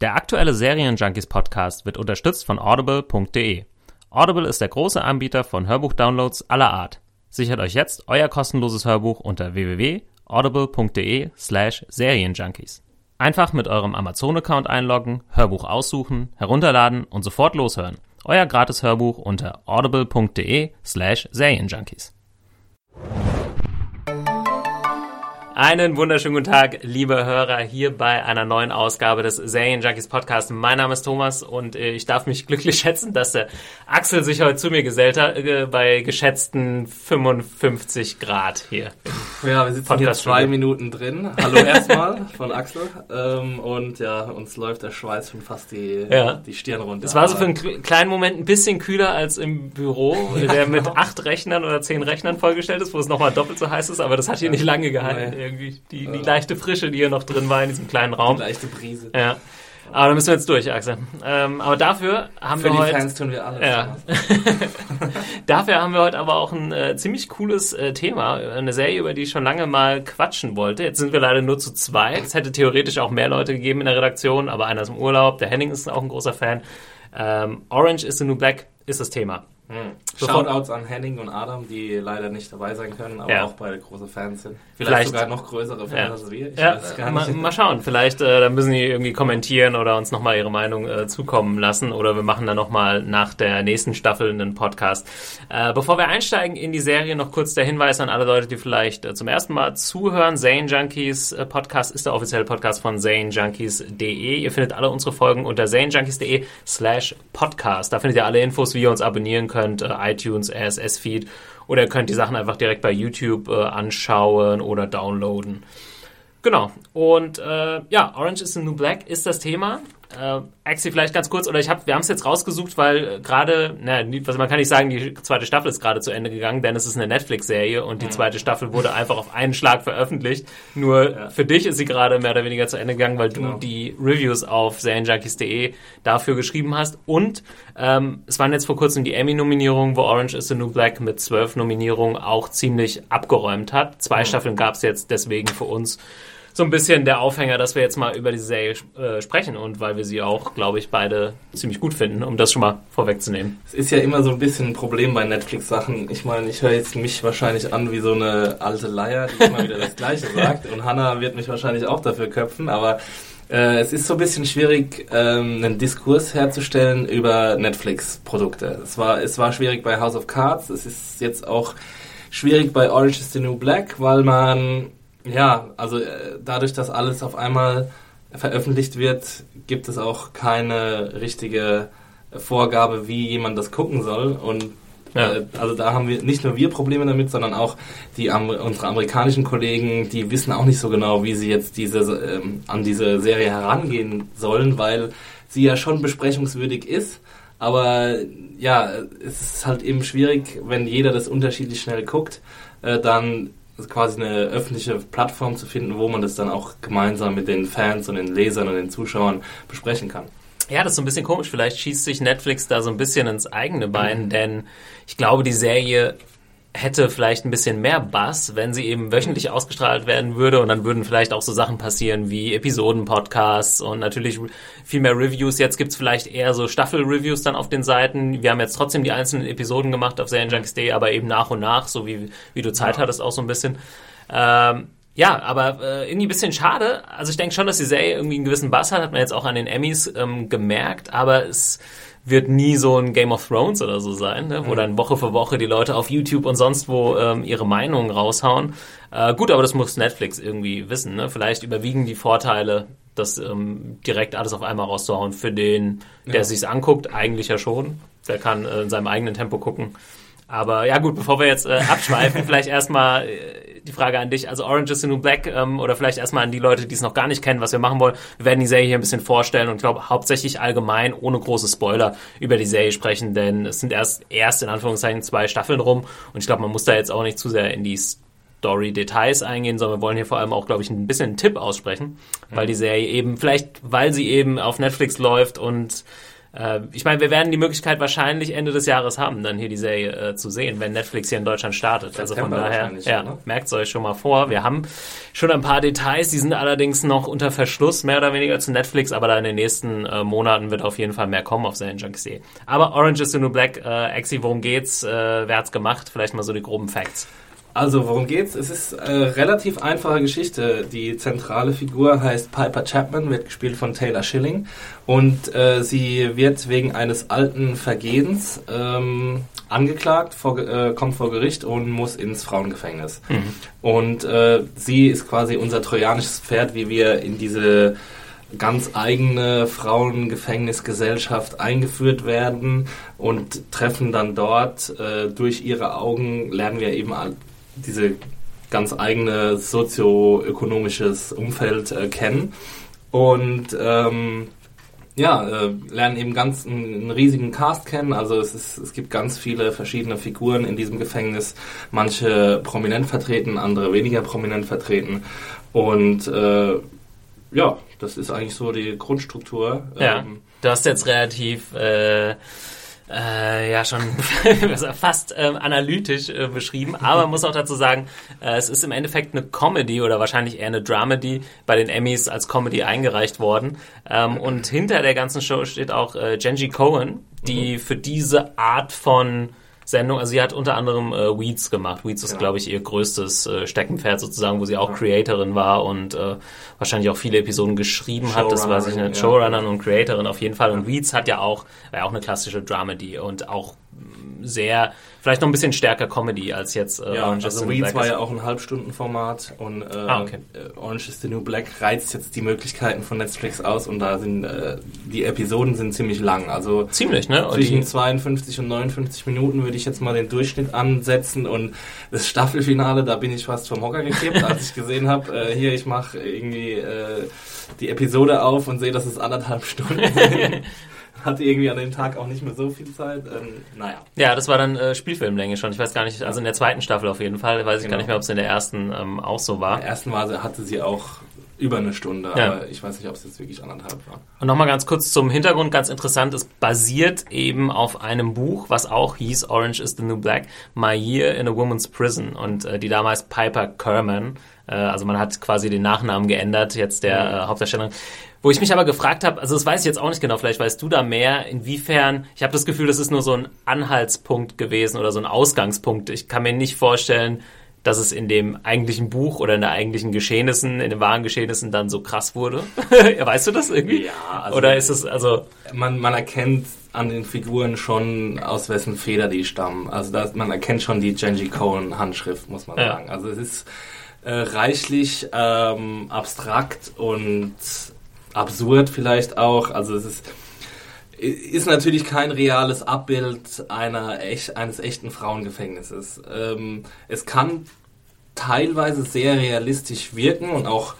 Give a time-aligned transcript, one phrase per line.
[0.00, 3.64] Der aktuelle Serienjunkies Podcast wird unterstützt von audible.de.
[4.10, 7.00] Audible ist der große Anbieter von Hörbuchdownloads aller Art.
[7.30, 12.84] Sichert euch jetzt euer kostenloses Hörbuch unter www.audible.de slash Serienjunkies.
[13.18, 17.96] Einfach mit eurem Amazon-Account einloggen, Hörbuch aussuchen, herunterladen und sofort loshören.
[18.24, 22.14] Euer gratis Hörbuch unter audible.de slash Serienjunkies.
[25.60, 30.52] Einen wunderschönen guten Tag, liebe Hörer, hier bei einer neuen Ausgabe des Serien Junkies Podcast.
[30.52, 33.48] Mein Name ist Thomas und äh, ich darf mich glücklich schätzen, dass der
[33.84, 38.92] Axel sich heute zu mir gesellt hat, äh, bei geschätzten 55 Grad hier.
[39.42, 41.28] Ja, wir sitzen hier zwei Minuten drin.
[41.42, 42.82] Hallo erstmal von Axel.
[43.12, 46.34] Ähm, und ja, uns läuft der Schweiß schon fast die, Ja.
[46.34, 47.04] die Stirn runter.
[47.04, 50.68] Es war so für einen kl- kleinen Moment ein bisschen kühler als im Büro, der
[50.68, 53.98] mit acht Rechnern oder zehn Rechnern vollgestellt ist, wo es nochmal doppelt so heiß ist,
[54.00, 55.36] aber das hat hier nicht lange gehalten.
[55.36, 55.47] Nee.
[55.48, 58.38] Irgendwie die, die leichte Frische, die hier noch drin war in diesem kleinen Raum.
[58.38, 59.10] leichte Brise.
[59.14, 59.36] Ja.
[59.90, 60.98] Aber da müssen wir jetzt durch, Axel.
[61.24, 62.92] Ähm, aber dafür haben Für wir die heute.
[62.92, 63.60] Fans tun wir alles.
[63.62, 63.96] Ja.
[65.46, 69.14] Dafür haben wir heute aber auch ein äh, ziemlich cooles äh, Thema, eine Serie, über
[69.14, 70.82] die ich schon lange mal quatschen wollte.
[70.82, 72.22] Jetzt sind wir leider nur zu zweit.
[72.22, 75.38] Es hätte theoretisch auch mehr Leute gegeben in der Redaktion, aber einer ist im Urlaub.
[75.38, 76.60] Der Henning ist auch ein großer Fan.
[77.16, 79.46] Ähm, Orange is the New Black ist das Thema.
[79.68, 83.44] Bevor- Shoutouts an Henning und Adam, die leider nicht dabei sein können, aber Ja.
[83.44, 84.56] auch beide große Fans sind.
[84.76, 86.52] Vielleicht, Vielleicht- sogar noch größere Fans Ja, als wir.
[86.52, 87.36] Ich ja weiß gar mal, nicht.
[87.40, 87.80] mal schauen.
[87.80, 91.92] Vielleicht äh, dann müssen die irgendwie kommentieren oder uns nochmal ihre Meinung äh, zukommen lassen
[91.92, 95.06] oder wir machen dann nochmal nach der nächsten Staffel einen Podcast.
[95.50, 98.56] Äh, bevor wir einsteigen in die Serie, noch kurz der Hinweis an alle Leute, die
[98.56, 100.36] vielleicht äh, zum ersten Mal zuhören.
[100.38, 104.36] Zane Junkies äh, Podcast ist der offizielle Podcast von zanejunkies.de.
[104.36, 107.92] Ihr findet alle unsere Folgen unter zanejunkies.de slash podcast.
[107.92, 111.28] Da findet ihr alle Infos, wie ihr uns abonnieren könnt, äh, iTunes, RSS-Feed
[111.66, 115.64] oder ihr könnt die Sachen einfach direkt bei YouTube äh, anschauen oder downloaden.
[116.42, 116.70] Genau.
[116.92, 119.80] Und äh, ja, Orange is the New Black ist das Thema.
[120.18, 123.20] Äh, Axi, vielleicht ganz kurz, oder ich hab, wir haben es jetzt rausgesucht, weil äh,
[123.20, 126.30] gerade, na, nie- also man kann nicht sagen, die zweite Staffel ist gerade zu Ende
[126.30, 129.82] gegangen, denn es ist eine Netflix-Serie und die zweite Staffel wurde einfach auf einen Schlag
[129.82, 130.46] veröffentlicht.
[130.74, 133.52] Nur für dich ist sie gerade mehr oder weniger zu Ende gegangen, weil Genau.
[133.52, 135.74] du die Reviews auf serienjunkies.de
[136.04, 136.98] dafür geschrieben hast.
[137.04, 137.42] Und
[137.76, 141.20] ähm, es waren jetzt vor kurzem die Emmy-Nominierungen, wo Orange is the New Black mit
[141.20, 144.00] zwölf Nominierungen auch ziemlich abgeräumt hat.
[144.00, 145.98] Zwei Staffeln gab es jetzt deswegen für uns
[146.58, 149.78] so ein bisschen der Aufhänger, dass wir jetzt mal über die Serie äh, sprechen und
[149.78, 153.60] weil wir sie auch, glaube ich, beide ziemlich gut finden, um das schon mal vorwegzunehmen.
[153.64, 156.10] Es ist ja immer so ein bisschen ein Problem bei Netflix-Sachen.
[156.10, 159.62] Ich meine, ich höre jetzt mich wahrscheinlich an wie so eine alte Leier, die immer
[159.62, 160.66] wieder das Gleiche sagt.
[160.72, 162.68] Und Hannah wird mich wahrscheinlich auch dafür köpfen.
[162.68, 162.98] Aber
[163.48, 168.80] äh, es ist so ein bisschen schwierig, ähm, einen Diskurs herzustellen über Netflix-Produkte.
[168.82, 170.70] Es war, es war schwierig bei House of Cards.
[170.70, 171.76] Es ist jetzt auch
[172.30, 174.90] schwierig bei Orange is the New Black, weil man,
[175.32, 177.90] ja, also äh, dadurch, dass alles auf einmal
[178.32, 181.88] veröffentlicht wird, gibt es auch keine richtige
[182.36, 184.32] Vorgabe, wie jemand das gucken soll.
[184.32, 184.66] Und
[185.14, 185.32] Ja.
[185.32, 187.76] äh, also da haben wir nicht nur wir Probleme damit, sondern auch
[188.18, 192.00] die Am unsere amerikanischen Kollegen, die wissen auch nicht so genau, wie sie jetzt diese
[192.00, 195.10] ähm, an diese Serie herangehen sollen, weil
[195.48, 197.20] sie ja schon besprechungswürdig ist.
[197.58, 198.16] Aber
[198.58, 198.90] ja,
[199.26, 202.42] es ist halt eben schwierig, wenn jeder das unterschiedlich schnell guckt,
[202.82, 203.50] äh, dann
[203.88, 208.08] quasi eine öffentliche Plattform zu finden, wo man das dann auch gemeinsam mit den Fans
[208.08, 210.24] und den Lesern und den Zuschauern besprechen kann.
[210.68, 211.48] Ja, das ist so ein bisschen komisch.
[211.48, 214.64] Vielleicht schießt sich Netflix da so ein bisschen ins eigene Bein, denn
[215.06, 216.16] ich glaube, die Serie
[216.74, 220.84] hätte vielleicht ein bisschen mehr Bass, wenn sie eben wöchentlich ausgestrahlt werden würde und dann
[220.84, 224.38] würden vielleicht auch so Sachen passieren wie Episoden-Podcasts und natürlich
[224.84, 225.58] viel mehr Reviews.
[225.58, 228.42] Jetzt gibt's vielleicht eher so Staffel-Reviews dann auf den Seiten.
[228.42, 231.88] Wir haben jetzt trotzdem die einzelnen Episoden gemacht auf Serienjunkies.de, aber eben nach und nach,
[231.88, 233.78] so wie, wie du Zeit hattest auch so ein bisschen.
[234.30, 234.88] Ähm,
[235.18, 237.02] ja, aber äh, irgendwie ein bisschen schade.
[237.08, 239.32] Also ich denke schon, dass die Serie irgendwie einen gewissen Bass hat, hat man jetzt
[239.32, 241.80] auch an den Emmys ähm, gemerkt, aber es
[242.30, 244.66] wird nie so ein Game of Thrones oder so sein, ne?
[244.66, 248.10] wo dann Woche für Woche die Leute auf YouTube und sonst wo ähm, ihre Meinungen
[248.10, 248.74] raushauen.
[249.10, 251.16] Äh, gut, aber das muss Netflix irgendwie wissen.
[251.16, 251.28] Ne?
[251.30, 256.44] Vielleicht überwiegen die Vorteile, das ähm, direkt alles auf einmal rauszuhauen für den, der Ja.
[256.44, 257.12] sich's anguckt.
[257.12, 257.98] Eigentlich ja schon.
[258.26, 259.94] Der kann äh, in seinem eigenen Tempo gucken.
[260.48, 264.48] Aber ja gut, bevor wir jetzt äh, abschweifen, vielleicht erstmal äh, die Frage an dich.
[264.48, 267.02] Also Orange is the New Black ähm, oder vielleicht erstmal an die Leute, die es
[267.02, 268.14] noch gar nicht kennen, was wir machen wollen.
[268.38, 271.68] Wir werden die Serie hier ein bisschen vorstellen und ich glaube hauptsächlich allgemein ohne große
[271.68, 276.04] Spoiler über die Serie sprechen, denn es sind erst erst in Anführungszeichen zwei Staffeln rum
[276.32, 277.98] und ich glaube, man muss da jetzt auch nicht zu sehr in die
[278.58, 281.56] Story-Details eingehen, sondern wir wollen hier vor allem auch, glaube ich, ein bisschen einen Tipp
[281.56, 282.18] aussprechen,
[282.50, 286.04] weil die Serie eben, vielleicht weil sie eben auf Netflix läuft und
[286.52, 289.76] äh, ich meine, wir werden die Möglichkeit wahrscheinlich Ende des Jahres haben, dann hier die
[289.76, 292.18] Serie äh, zu sehen, wenn Netflix hier in Deutschland startet.
[292.18, 293.38] Also von daher, ja, oder?
[293.44, 294.50] merkt es euch schon mal vor.
[294.50, 294.82] Wir haben
[295.32, 299.12] schon ein paar Details, die sind allerdings noch unter Verschluss, mehr oder weniger zu Netflix,
[299.12, 302.40] aber da in den nächsten äh, Monaten wird auf jeden Fall mehr kommen auf Serienjunkie.
[302.66, 305.02] Aber Orange is the New Black, äh, Exi, worum geht's?
[305.02, 305.08] Äh,
[305.48, 306.10] wer hat's gemacht?
[306.12, 307.28] Vielleicht mal so die groben Facts.
[307.74, 308.54] Also, worum geht's?
[308.54, 310.86] Es ist eine relativ einfache Geschichte.
[310.90, 314.66] Die zentrale Figur heißt Piper Chapman, wird gespielt von Taylor Schilling.
[315.06, 321.62] Und äh, sie wird wegen eines alten Vergehens ähm, angeklagt, vor, äh, kommt vor Gericht
[321.64, 323.20] und muss ins Frauengefängnis.
[323.82, 327.96] Und äh, sie ist quasi unser trojanisches Pferd, wie wir in diese
[328.56, 332.86] ganz eigene Frauengefängnisgesellschaft eingeführt werden
[333.18, 337.12] und treffen dann dort äh, durch ihre Augen, lernen wir eben
[337.86, 338.12] diese
[338.70, 342.52] ganz eigene sozioökonomisches Umfeld äh, kennen
[343.10, 344.48] und ähm,
[345.18, 348.12] ja, äh, lernen eben ganz einen, einen riesigen Cast kennen.
[348.12, 351.54] Also es, ist, es gibt ganz viele verschiedene Figuren in diesem Gefängnis.
[351.90, 355.24] Manche prominent vertreten, andere weniger prominent vertreten.
[355.72, 356.74] Und äh,
[357.50, 359.82] ja, das ist eigentlich so die Grundstruktur.
[359.98, 362.36] Ja, Ähm, du hast jetzt relativ äh,
[363.10, 364.00] äh, ja schon
[364.94, 368.06] fast ähm, analytisch äh, beschrieben, aber man muss auch dazu sagen,
[368.40, 372.28] äh, es ist im Endeffekt eine Comedy oder wahrscheinlich eher eine Dramedy bei den Emmys
[372.28, 373.78] als Comedy eingereicht worden.
[374.08, 378.92] Ähm, und hinter der ganzen Show steht auch äh, Genji Cohen, die für diese Art
[378.92, 379.50] von
[379.88, 382.04] Sendung, also sie hat unter anderem äh, Weeds gemacht.
[382.04, 382.40] Weeds ist, Genau.
[382.40, 386.36] glaube ich, ihr größtes äh, Steckenpferd sozusagen, wo sie auch Creatorin war und äh,
[386.76, 388.52] wahrscheinlich auch viele Episoden geschrieben hat.
[388.52, 389.16] Das weiß ich Showrunnerin, nicht.
[389.16, 389.28] ja.
[389.28, 390.72] Showrunnerin und Creatorin auf jeden Fall.
[390.72, 393.76] Und Weeds hat ja auch, war ja auch eine klassische Dramedy und auch
[394.40, 397.64] sehr, vielleicht noch ein bisschen stärker Comedy als jetzt äh, Ja, Orange is the also
[397.64, 400.38] New Weeds Black war ja auch ein Halbstundenformat und äh, Ah, okay.
[400.52, 404.18] äh, Orange is the New Black reizt jetzt die Möglichkeiten von Netflix aus und da
[404.18, 406.48] sind äh, die Episoden sind ziemlich lang.
[406.50, 407.48] Also Ziemlich, ne?
[407.52, 411.74] Zwischen die, 52 und 59 Minuten würde ich jetzt mal den Durchschnitt ansetzen und
[412.10, 415.72] das Staffelfinale, da bin ich fast vom Hocker gekippt, als ich gesehen habe, äh, hier
[415.74, 417.24] ich mache irgendwie äh,
[417.80, 420.62] die Episode auf und sehe, dass es anderthalb Stunden sind.
[421.28, 423.24] Hatte irgendwie an dem Tag auch nicht mehr so viel Zeit.
[423.26, 424.02] Ähm, naja.
[424.16, 425.70] ja, das war dann äh, Spielfilmlänge schon.
[425.72, 427.64] Ich weiß gar nicht, also in der zweiten Staffel auf jeden Fall.
[427.66, 427.96] Weiß ich gar Genau.
[427.98, 429.76] nicht mehr, ob es in der ersten ähm, auch so war.
[429.76, 431.04] In der ersten Phase hatte sie auch
[431.58, 432.52] über eine Stunde, Ja.
[432.52, 434.20] aber ich weiß nicht, ob es jetzt wirklich anderthalb war.
[434.38, 438.86] Und nochmal ganz kurz zum Hintergrund, ganz interessant, es basiert eben auf einem Buch, was
[438.86, 440.46] auch hieß Orange is the New Black,
[440.76, 442.34] My Year in a Woman's Prison.
[442.36, 444.36] Und äh, die damals Piper Kerman,
[444.68, 447.92] äh, also man hat quasi den Nachnamen geändert, jetzt der äh, Hauptdarstellerin.
[448.40, 450.60] Wo ich mich aber gefragt habe, also das weiß ich jetzt auch nicht genau, vielleicht
[450.60, 454.56] weißt du da mehr, inwiefern, ich habe das Gefühl, das ist nur so ein Anhaltspunkt
[454.58, 456.08] gewesen oder so ein Ausgangspunkt.
[456.10, 457.42] Ich kann mir nicht vorstellen,
[457.82, 461.72] dass es in dem eigentlichen Buch oder in der eigentlichen Geschehnissen, in den wahren Geschehnissen
[461.72, 462.62] dann so krass wurde.
[463.20, 464.04] weißt du das irgendwie?
[464.06, 468.96] Ja, also- oder ist es, also, Man, man erkennt an den Figuren schon, aus wessen
[468.96, 469.88] Feder die stammen.
[469.90, 472.94] Also das, man erkennt schon die Genji Cohen Handschrift, muss man Ja.
[472.94, 473.10] sagen.
[473.10, 473.66] Also es ist
[474.22, 477.54] äh, reichlich ähm, abstrakt und
[478.34, 479.70] absurd vielleicht auch.
[479.70, 480.24] Also es ist
[481.18, 486.22] ist natürlich kein reales Abbild einer echt, eines echten Frauengefängnisses.
[486.32, 487.66] Ähm, es kann
[488.36, 490.94] teilweise sehr realistisch wirken und auch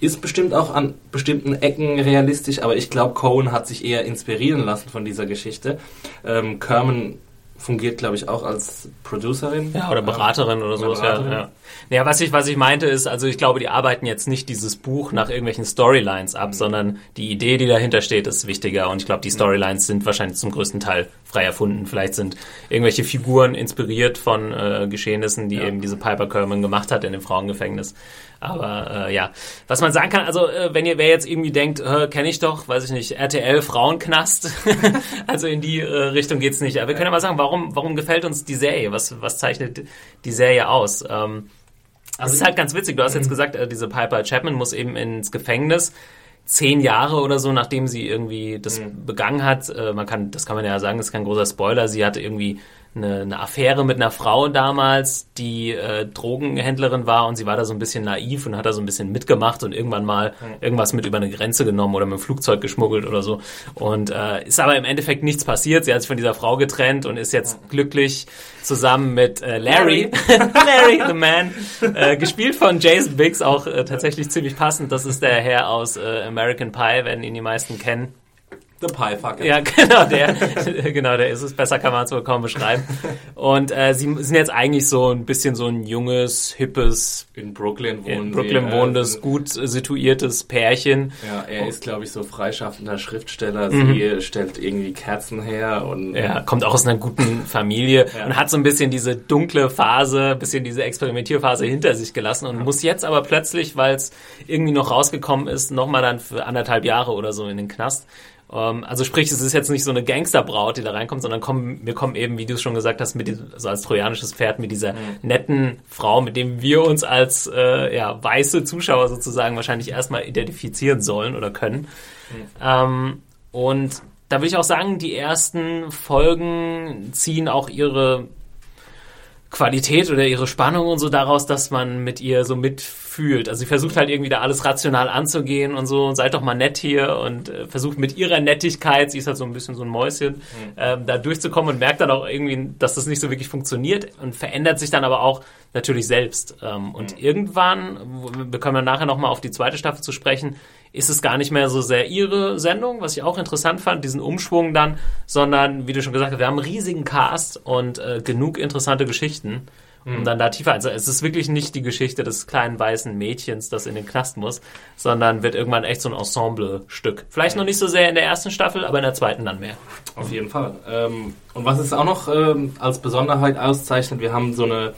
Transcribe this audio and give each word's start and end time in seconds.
ist 0.00 0.20
bestimmt 0.20 0.54
auch 0.54 0.72
an 0.72 0.94
bestimmten 1.10 1.54
Ecken 1.54 1.98
realistisch, 1.98 2.62
aber 2.62 2.76
ich 2.76 2.90
glaube, 2.90 3.14
Cohen 3.14 3.52
hat 3.52 3.66
sich 3.66 3.84
eher 3.84 4.04
inspirieren 4.04 4.64
lassen 4.64 4.90
von 4.90 5.04
dieser 5.04 5.26
Geschichte. 5.26 5.78
Ähm, 6.24 6.60
Kerman 6.60 7.18
fungiert, 7.56 7.98
glaube 7.98 8.16
ich, 8.16 8.28
auch 8.28 8.42
als 8.42 8.88
Producerin. 9.04 9.72
ja, 9.72 9.90
oder 9.90 10.02
Beraterin 10.02 10.62
oder 10.62 10.76
sowas. 10.76 10.98
Ja, 10.98 11.04
Beraterin. 11.04 11.32
ja. 11.32 11.50
Naja, 11.90 12.06
was 12.06 12.20
ich, 12.20 12.32
was 12.32 12.46
ich 12.48 12.56
meinte 12.56 12.86
ist, 12.86 13.06
also 13.06 13.26
ich 13.26 13.38
glaube, 13.38 13.60
die 13.60 13.68
arbeiten 13.68 14.06
jetzt 14.06 14.28
nicht 14.28 14.48
dieses 14.48 14.76
Buch 14.76 15.12
nach 15.12 15.28
irgendwelchen 15.28 15.64
Storylines 15.64 16.34
ab, 16.34 16.54
sondern 16.54 16.98
die 17.16 17.30
Idee, 17.30 17.56
die 17.56 17.66
dahinter 17.66 18.00
steht, 18.00 18.26
ist 18.26 18.46
wichtiger. 18.46 18.90
Und 18.90 19.02
ich 19.02 19.06
glaube, 19.06 19.20
die 19.20 19.30
Storylines 19.30 19.86
sind 19.86 20.04
wahrscheinlich 20.04 20.38
zum 20.38 20.50
größten 20.50 20.80
Teil 20.80 21.08
frei 21.34 21.44
erfunden. 21.44 21.86
Vielleicht 21.86 22.14
sind 22.14 22.36
irgendwelche 22.68 23.02
Figuren 23.02 23.54
inspiriert 23.56 24.18
von 24.18 24.52
äh, 24.52 24.86
Geschehnissen, 24.88 25.48
die 25.48 25.56
Ja. 25.56 25.64
eben 25.64 25.80
diese 25.80 25.96
Piper 25.96 26.28
Kerman 26.28 26.62
gemacht 26.62 26.92
hat 26.92 27.02
in 27.02 27.12
dem 27.12 27.20
Frauengefängnis. 27.20 27.94
Aber 28.38 29.06
äh, 29.08 29.14
ja, 29.14 29.30
was 29.66 29.80
man 29.80 29.90
sagen 29.92 30.10
kann, 30.10 30.26
also 30.26 30.46
äh, 30.46 30.72
wenn 30.72 30.86
ihr 30.86 30.96
wer 30.98 31.08
jetzt 31.08 31.26
irgendwie 31.26 31.50
denkt, 31.50 31.80
äh, 31.80 32.06
kenne 32.08 32.28
ich 32.28 32.38
doch, 32.38 32.68
weiß 32.68 32.84
ich 32.84 32.90
nicht, 32.92 33.12
RTL 33.12 33.62
Frauenknast, 33.62 34.52
also 35.26 35.46
in 35.48 35.60
die 35.60 35.80
äh, 35.80 35.86
Richtung 35.86 36.38
geht's 36.38 36.60
nicht. 36.60 36.78
Aber 36.78 36.88
wir 36.88 36.94
können 36.94 37.06
ja 37.06 37.10
mal 37.10 37.20
sagen, 37.20 37.38
warum, 37.38 37.74
warum 37.74 37.96
gefällt 37.96 38.24
uns 38.24 38.44
die 38.44 38.54
Serie? 38.54 38.92
Was, 38.92 39.20
was 39.20 39.38
zeichnet 39.38 39.82
die 40.24 40.32
Serie 40.32 40.68
aus? 40.68 41.02
Ähm, 41.08 41.48
also 42.18 42.32
es 42.34 42.40
ist 42.40 42.44
halt 42.46 42.54
ganz 42.56 42.74
witzig. 42.74 42.96
Du 42.96 43.02
hast 43.02 43.14
jetzt 43.14 43.28
gesagt, 43.28 43.56
äh, 43.56 43.66
diese 43.66 43.88
Piper 43.88 44.22
Chapman 44.22 44.54
muss 44.54 44.72
eben 44.72 44.94
ins 44.96 45.32
Gefängnis. 45.32 45.92
Zehn 46.46 46.80
Jahre 46.80 47.22
oder 47.22 47.38
so, 47.38 47.52
nachdem 47.52 47.86
sie 47.86 48.06
irgendwie 48.06 48.58
das 48.60 48.80
begangen 49.06 49.44
hat. 49.44 49.70
Äh, 49.70 49.94
man 49.94 50.06
kann, 50.06 50.30
das 50.30 50.44
kann 50.44 50.56
man 50.56 50.64
ja 50.64 50.78
sagen, 50.78 50.98
das 50.98 51.06
ist 51.06 51.12
kein 51.12 51.24
großer 51.24 51.46
Spoiler. 51.46 51.88
Sie 51.88 52.04
hatte 52.04 52.20
irgendwie 52.20 52.60
eine, 52.96 53.22
eine 53.22 53.40
Affäre 53.40 53.84
mit 53.84 53.96
einer 53.96 54.10
Frau 54.10 54.48
damals, 54.48 55.32
die 55.36 55.72
äh, 55.72 56.06
Drogenhändlerin 56.06 57.06
war 57.06 57.26
und 57.26 57.36
sie 57.36 57.46
war 57.46 57.56
da 57.56 57.64
so 57.64 57.72
ein 57.72 57.78
bisschen 57.78 58.04
naiv 58.04 58.46
und 58.46 58.56
hat 58.56 58.66
da 58.66 58.72
so 58.72 58.80
ein 58.80 58.86
bisschen 58.86 59.10
mitgemacht 59.12 59.62
und 59.62 59.74
irgendwann 59.74 60.04
mal 60.04 60.34
irgendwas 60.60 60.92
mit 60.92 61.06
über 61.06 61.16
eine 61.16 61.30
Grenze 61.30 61.64
genommen 61.64 61.94
oder 61.94 62.06
mit 62.06 62.18
dem 62.18 62.22
Flugzeug 62.22 62.60
geschmuggelt 62.60 63.06
oder 63.06 63.22
so. 63.22 63.40
Und 63.74 64.10
äh, 64.10 64.46
ist 64.46 64.60
aber 64.60 64.76
im 64.76 64.84
Endeffekt 64.84 65.22
nichts 65.22 65.44
passiert. 65.44 65.84
Sie 65.84 65.92
hat 65.92 66.02
sich 66.02 66.08
von 66.08 66.16
dieser 66.16 66.34
Frau 66.34 66.56
getrennt 66.56 67.06
und 67.06 67.16
ist 67.16 67.32
jetzt 67.32 67.68
glücklich 67.68 68.26
zusammen 68.62 69.14
mit 69.14 69.42
äh, 69.42 69.58
Larry, 69.58 70.10
Larry 70.28 71.02
the 71.06 71.14
Man, 71.14 71.54
äh, 71.94 72.16
gespielt 72.16 72.54
von 72.54 72.80
Jason 72.80 73.16
Biggs, 73.16 73.42
auch 73.42 73.66
äh, 73.66 73.84
tatsächlich 73.84 74.30
ziemlich 74.30 74.56
passend. 74.56 74.92
Das 74.92 75.04
ist 75.04 75.22
der 75.22 75.40
Herr 75.40 75.68
aus 75.68 75.96
äh, 75.96 76.22
American 76.26 76.72
Pie, 76.72 77.04
werden 77.04 77.22
ihn 77.22 77.34
die 77.34 77.40
meisten 77.40 77.78
kennen. 77.78 78.14
The 78.80 78.86
Pie 78.88 79.16
Fucker. 79.20 79.44
Ja, 79.44 79.60
genau, 79.76 80.04
der, 80.04 80.34
genau, 80.92 81.16
der 81.16 81.30
ist 81.30 81.42
es. 81.42 81.54
Besser 81.54 81.78
kann 81.78 81.92
man 81.92 82.04
es 82.04 82.12
wohl 82.12 82.22
kaum 82.22 82.42
beschreiben. 82.42 82.82
Und 83.34 83.70
äh, 83.70 83.94
sie 83.94 84.12
sind 84.18 84.34
jetzt 84.36 84.50
eigentlich 84.50 84.88
so 84.88 85.10
ein 85.10 85.24
bisschen 85.24 85.54
so 85.54 85.66
ein 85.66 85.84
junges, 85.84 86.52
hippes, 86.52 87.26
In 87.34 87.54
Brooklyn 87.54 88.04
wohnen 88.04 88.26
in 88.26 88.30
Brooklyn 88.32 88.70
wohnendes, 88.72 89.16
äh, 89.16 89.20
gut 89.20 89.48
situiertes 89.48 90.44
Pärchen. 90.44 91.12
Ja, 91.26 91.42
er 91.42 91.68
ist, 91.68 91.82
glaube 91.82 92.04
ich, 92.04 92.12
so 92.12 92.22
freischaffender 92.22 92.98
Schriftsteller. 92.98 93.70
Sie 93.70 94.20
stellt 94.20 94.58
irgendwie 94.58 94.92
Kerzen 94.92 95.42
her 95.42 95.86
und 95.86 96.10
Mhm. 96.10 96.16
Ja, 96.16 96.40
kommt 96.40 96.64
auch 96.64 96.74
aus 96.74 96.86
einer 96.86 96.98
guten 96.98 97.44
Familie 97.46 98.06
Ja. 98.16 98.26
und 98.26 98.36
hat 98.36 98.50
so 98.50 98.56
ein 98.56 98.62
bisschen 98.62 98.90
diese 98.90 99.16
dunkle 99.16 99.70
Phase, 99.70 100.36
bisschen 100.36 100.64
diese 100.64 100.82
Experimentierphase 100.84 101.64
hinter 101.66 101.94
sich 101.94 102.12
gelassen 102.12 102.46
und 102.46 102.58
muss 102.60 102.82
jetzt 102.82 103.04
aber 103.04 103.22
plötzlich, 103.22 103.76
weil 103.76 103.94
es 103.94 104.10
irgendwie 104.46 104.72
noch 104.72 104.90
rausgekommen 104.90 105.48
ist, 105.48 105.70
nochmal 105.70 106.02
dann 106.02 106.18
für 106.20 106.44
anderthalb 106.46 106.84
Jahre 106.84 107.12
oder 107.12 107.32
so 107.32 107.46
in 107.48 107.56
den 107.56 107.68
Knast. 107.68 108.06
Ähm, 108.52 108.84
also 108.84 109.04
sprich, 109.04 109.30
es 109.30 109.40
ist 109.40 109.52
jetzt 109.52 109.70
nicht 109.70 109.84
so 109.84 109.90
eine 109.90 110.04
Gangsterbraut, 110.04 110.76
die 110.76 110.82
da 110.82 110.92
reinkommt, 110.92 111.22
sondern 111.22 111.40
kommen, 111.40 111.80
wir 111.84 111.94
kommen 111.94 112.14
eben, 112.14 112.38
wie 112.38 112.46
du 112.46 112.54
es 112.54 112.62
schon 112.62 112.74
gesagt 112.74 113.00
hast, 113.00 113.14
mit 113.14 113.28
diesem, 113.28 113.52
also 113.52 113.68
als 113.68 113.82
trojanisches 113.82 114.32
Pferd, 114.32 114.58
mit 114.58 114.70
dieser 114.70 114.94
netten 115.22 115.80
Frau, 115.88 116.20
mit 116.20 116.36
dem 116.36 116.62
wir 116.62 116.84
uns 116.84 117.04
als 117.04 117.50
äh, 117.52 117.94
ja, 117.94 118.22
weiße 118.22 118.64
Zuschauer 118.64 119.08
sozusagen 119.08 119.56
wahrscheinlich 119.56 119.90
erstmal 119.90 120.26
identifizieren 120.26 121.00
sollen 121.00 121.36
oder 121.36 121.50
können. 121.50 121.88
Ähm, 122.62 123.22
und 123.52 124.02
da 124.28 124.40
will 124.40 124.48
ich 124.48 124.56
auch 124.56 124.64
sagen, 124.64 124.98
die 124.98 125.14
ersten 125.14 125.90
Folgen 125.90 127.10
ziehen 127.12 127.48
auch 127.48 127.68
ihre 127.68 128.28
Qualität 129.50 130.10
oder 130.10 130.26
ihre 130.26 130.48
Spannung 130.48 130.88
und 130.88 130.98
so 130.98 131.08
daraus, 131.08 131.46
dass 131.46 131.70
man 131.70 132.02
mit 132.02 132.20
ihr 132.20 132.44
so 132.44 132.56
mitfühlt. 133.16 133.48
Also 133.48 133.60
sie 133.60 133.66
versucht 133.66 133.96
halt 133.96 134.10
irgendwie 134.10 134.28
da 134.30 134.40
alles 134.40 134.64
rational 134.64 135.08
anzugehen 135.08 135.74
und 135.74 135.86
so, 135.86 136.12
seid 136.14 136.34
doch 136.34 136.40
mal 136.40 136.54
nett 136.54 136.78
hier 136.78 137.18
und 137.18 137.48
äh, 137.48 137.66
versucht 137.66 137.98
mit 137.98 138.16
ihrer 138.16 138.40
Nettigkeit, 138.40 139.10
sie 139.10 139.18
ist 139.18 139.26
halt 139.26 139.36
so 139.36 139.44
ein 139.44 139.52
bisschen 139.52 139.74
so 139.74 139.82
ein 139.82 139.88
Mäuschen, 139.88 140.42
ähm, 140.76 141.06
da 141.06 141.18
durchzukommen 141.18 141.74
und 141.74 141.80
merkt 141.80 142.00
dann 142.00 142.10
auch 142.10 142.26
irgendwie, 142.26 142.70
dass 142.78 142.94
das 142.94 143.06
nicht 143.06 143.20
so 143.20 143.30
wirklich 143.30 143.48
funktioniert 143.48 144.08
und 144.20 144.34
verändert 144.34 144.78
sich 144.78 144.90
dann 144.90 145.04
aber 145.04 145.22
auch 145.22 145.42
natürlich 145.72 146.06
selbst. 146.06 146.56
Ähm, 146.62 146.94
und 146.94 147.20
irgendwann, 147.20 147.98
wo- 148.04 148.30
wir 148.50 148.60
kommen 148.60 148.76
dann 148.76 148.84
nachher 148.84 149.06
nochmal 149.06 149.30
auf 149.30 149.40
die 149.40 149.50
zweite 149.50 149.78
Staffel 149.78 150.02
zu 150.02 150.12
sprechen, 150.12 150.56
ist 150.92 151.08
es 151.08 151.22
gar 151.22 151.38
nicht 151.38 151.50
mehr 151.50 151.68
so 151.68 151.80
sehr 151.80 152.06
ihre 152.06 152.60
Sendung, 152.60 153.00
was 153.00 153.16
ich 153.16 153.22
auch 153.22 153.36
interessant 153.38 153.80
fand, 153.80 154.04
diesen 154.04 154.20
Umschwung 154.20 154.72
dann, 154.74 154.98
sondern, 155.26 155.88
wie 155.88 155.92
du 155.92 156.02
schon 156.02 156.12
gesagt 156.12 156.32
hast, 156.32 156.38
wir 156.38 156.46
haben 156.46 156.58
einen 156.58 156.68
riesigen 156.68 157.04
Cast 157.04 157.64
und 157.64 157.98
äh, 157.98 158.20
genug 158.24 158.58
interessante 158.58 159.04
Geschichten, 159.04 159.62
um 160.04 160.24
dann 160.24 160.38
da 160.38 160.48
tiefer 160.50 160.72
einzusteigen. 160.72 160.96
Es 160.96 161.08
ist 161.08 161.22
wirklich 161.22 161.48
nicht 161.48 161.74
die 161.74 161.82
Geschichte 161.82 162.24
des 162.24 162.46
kleinen 162.46 162.78
weißen 162.78 163.16
Mädchens, 163.16 163.68
das 163.68 163.86
in 163.86 163.94
den 163.94 164.06
Knast 164.06 164.36
muss, 164.36 164.60
sondern 164.96 165.42
wird 165.42 165.54
irgendwann 165.54 165.84
echt 165.84 166.02
so 166.02 166.08
ein 166.08 166.14
Ensemble-Stück. 166.14 167.26
Vielleicht 167.30 167.56
noch 167.56 167.64
nicht 167.64 167.78
so 167.78 167.86
sehr 167.86 168.08
in 168.08 168.14
der 168.14 168.24
ersten 168.24 168.50
Staffel, 168.50 168.84
aber 168.84 168.98
in 168.98 169.04
der 169.04 169.14
zweiten 169.14 169.44
dann 169.44 169.60
mehr. 169.60 169.76
Auf 170.16 170.30
jeden 170.30 170.48
Fall. 170.48 170.74
Ähm, 170.88 171.34
und 171.54 171.64
was 171.64 171.78
es 171.78 171.92
auch 171.92 172.04
noch 172.04 172.28
ähm, 172.28 172.74
als 172.78 172.98
Besonderheit 172.98 173.58
auszeichnet, 173.58 174.20
wir 174.20 174.32
haben 174.32 174.54
so 174.54 174.64
eine 174.64 174.94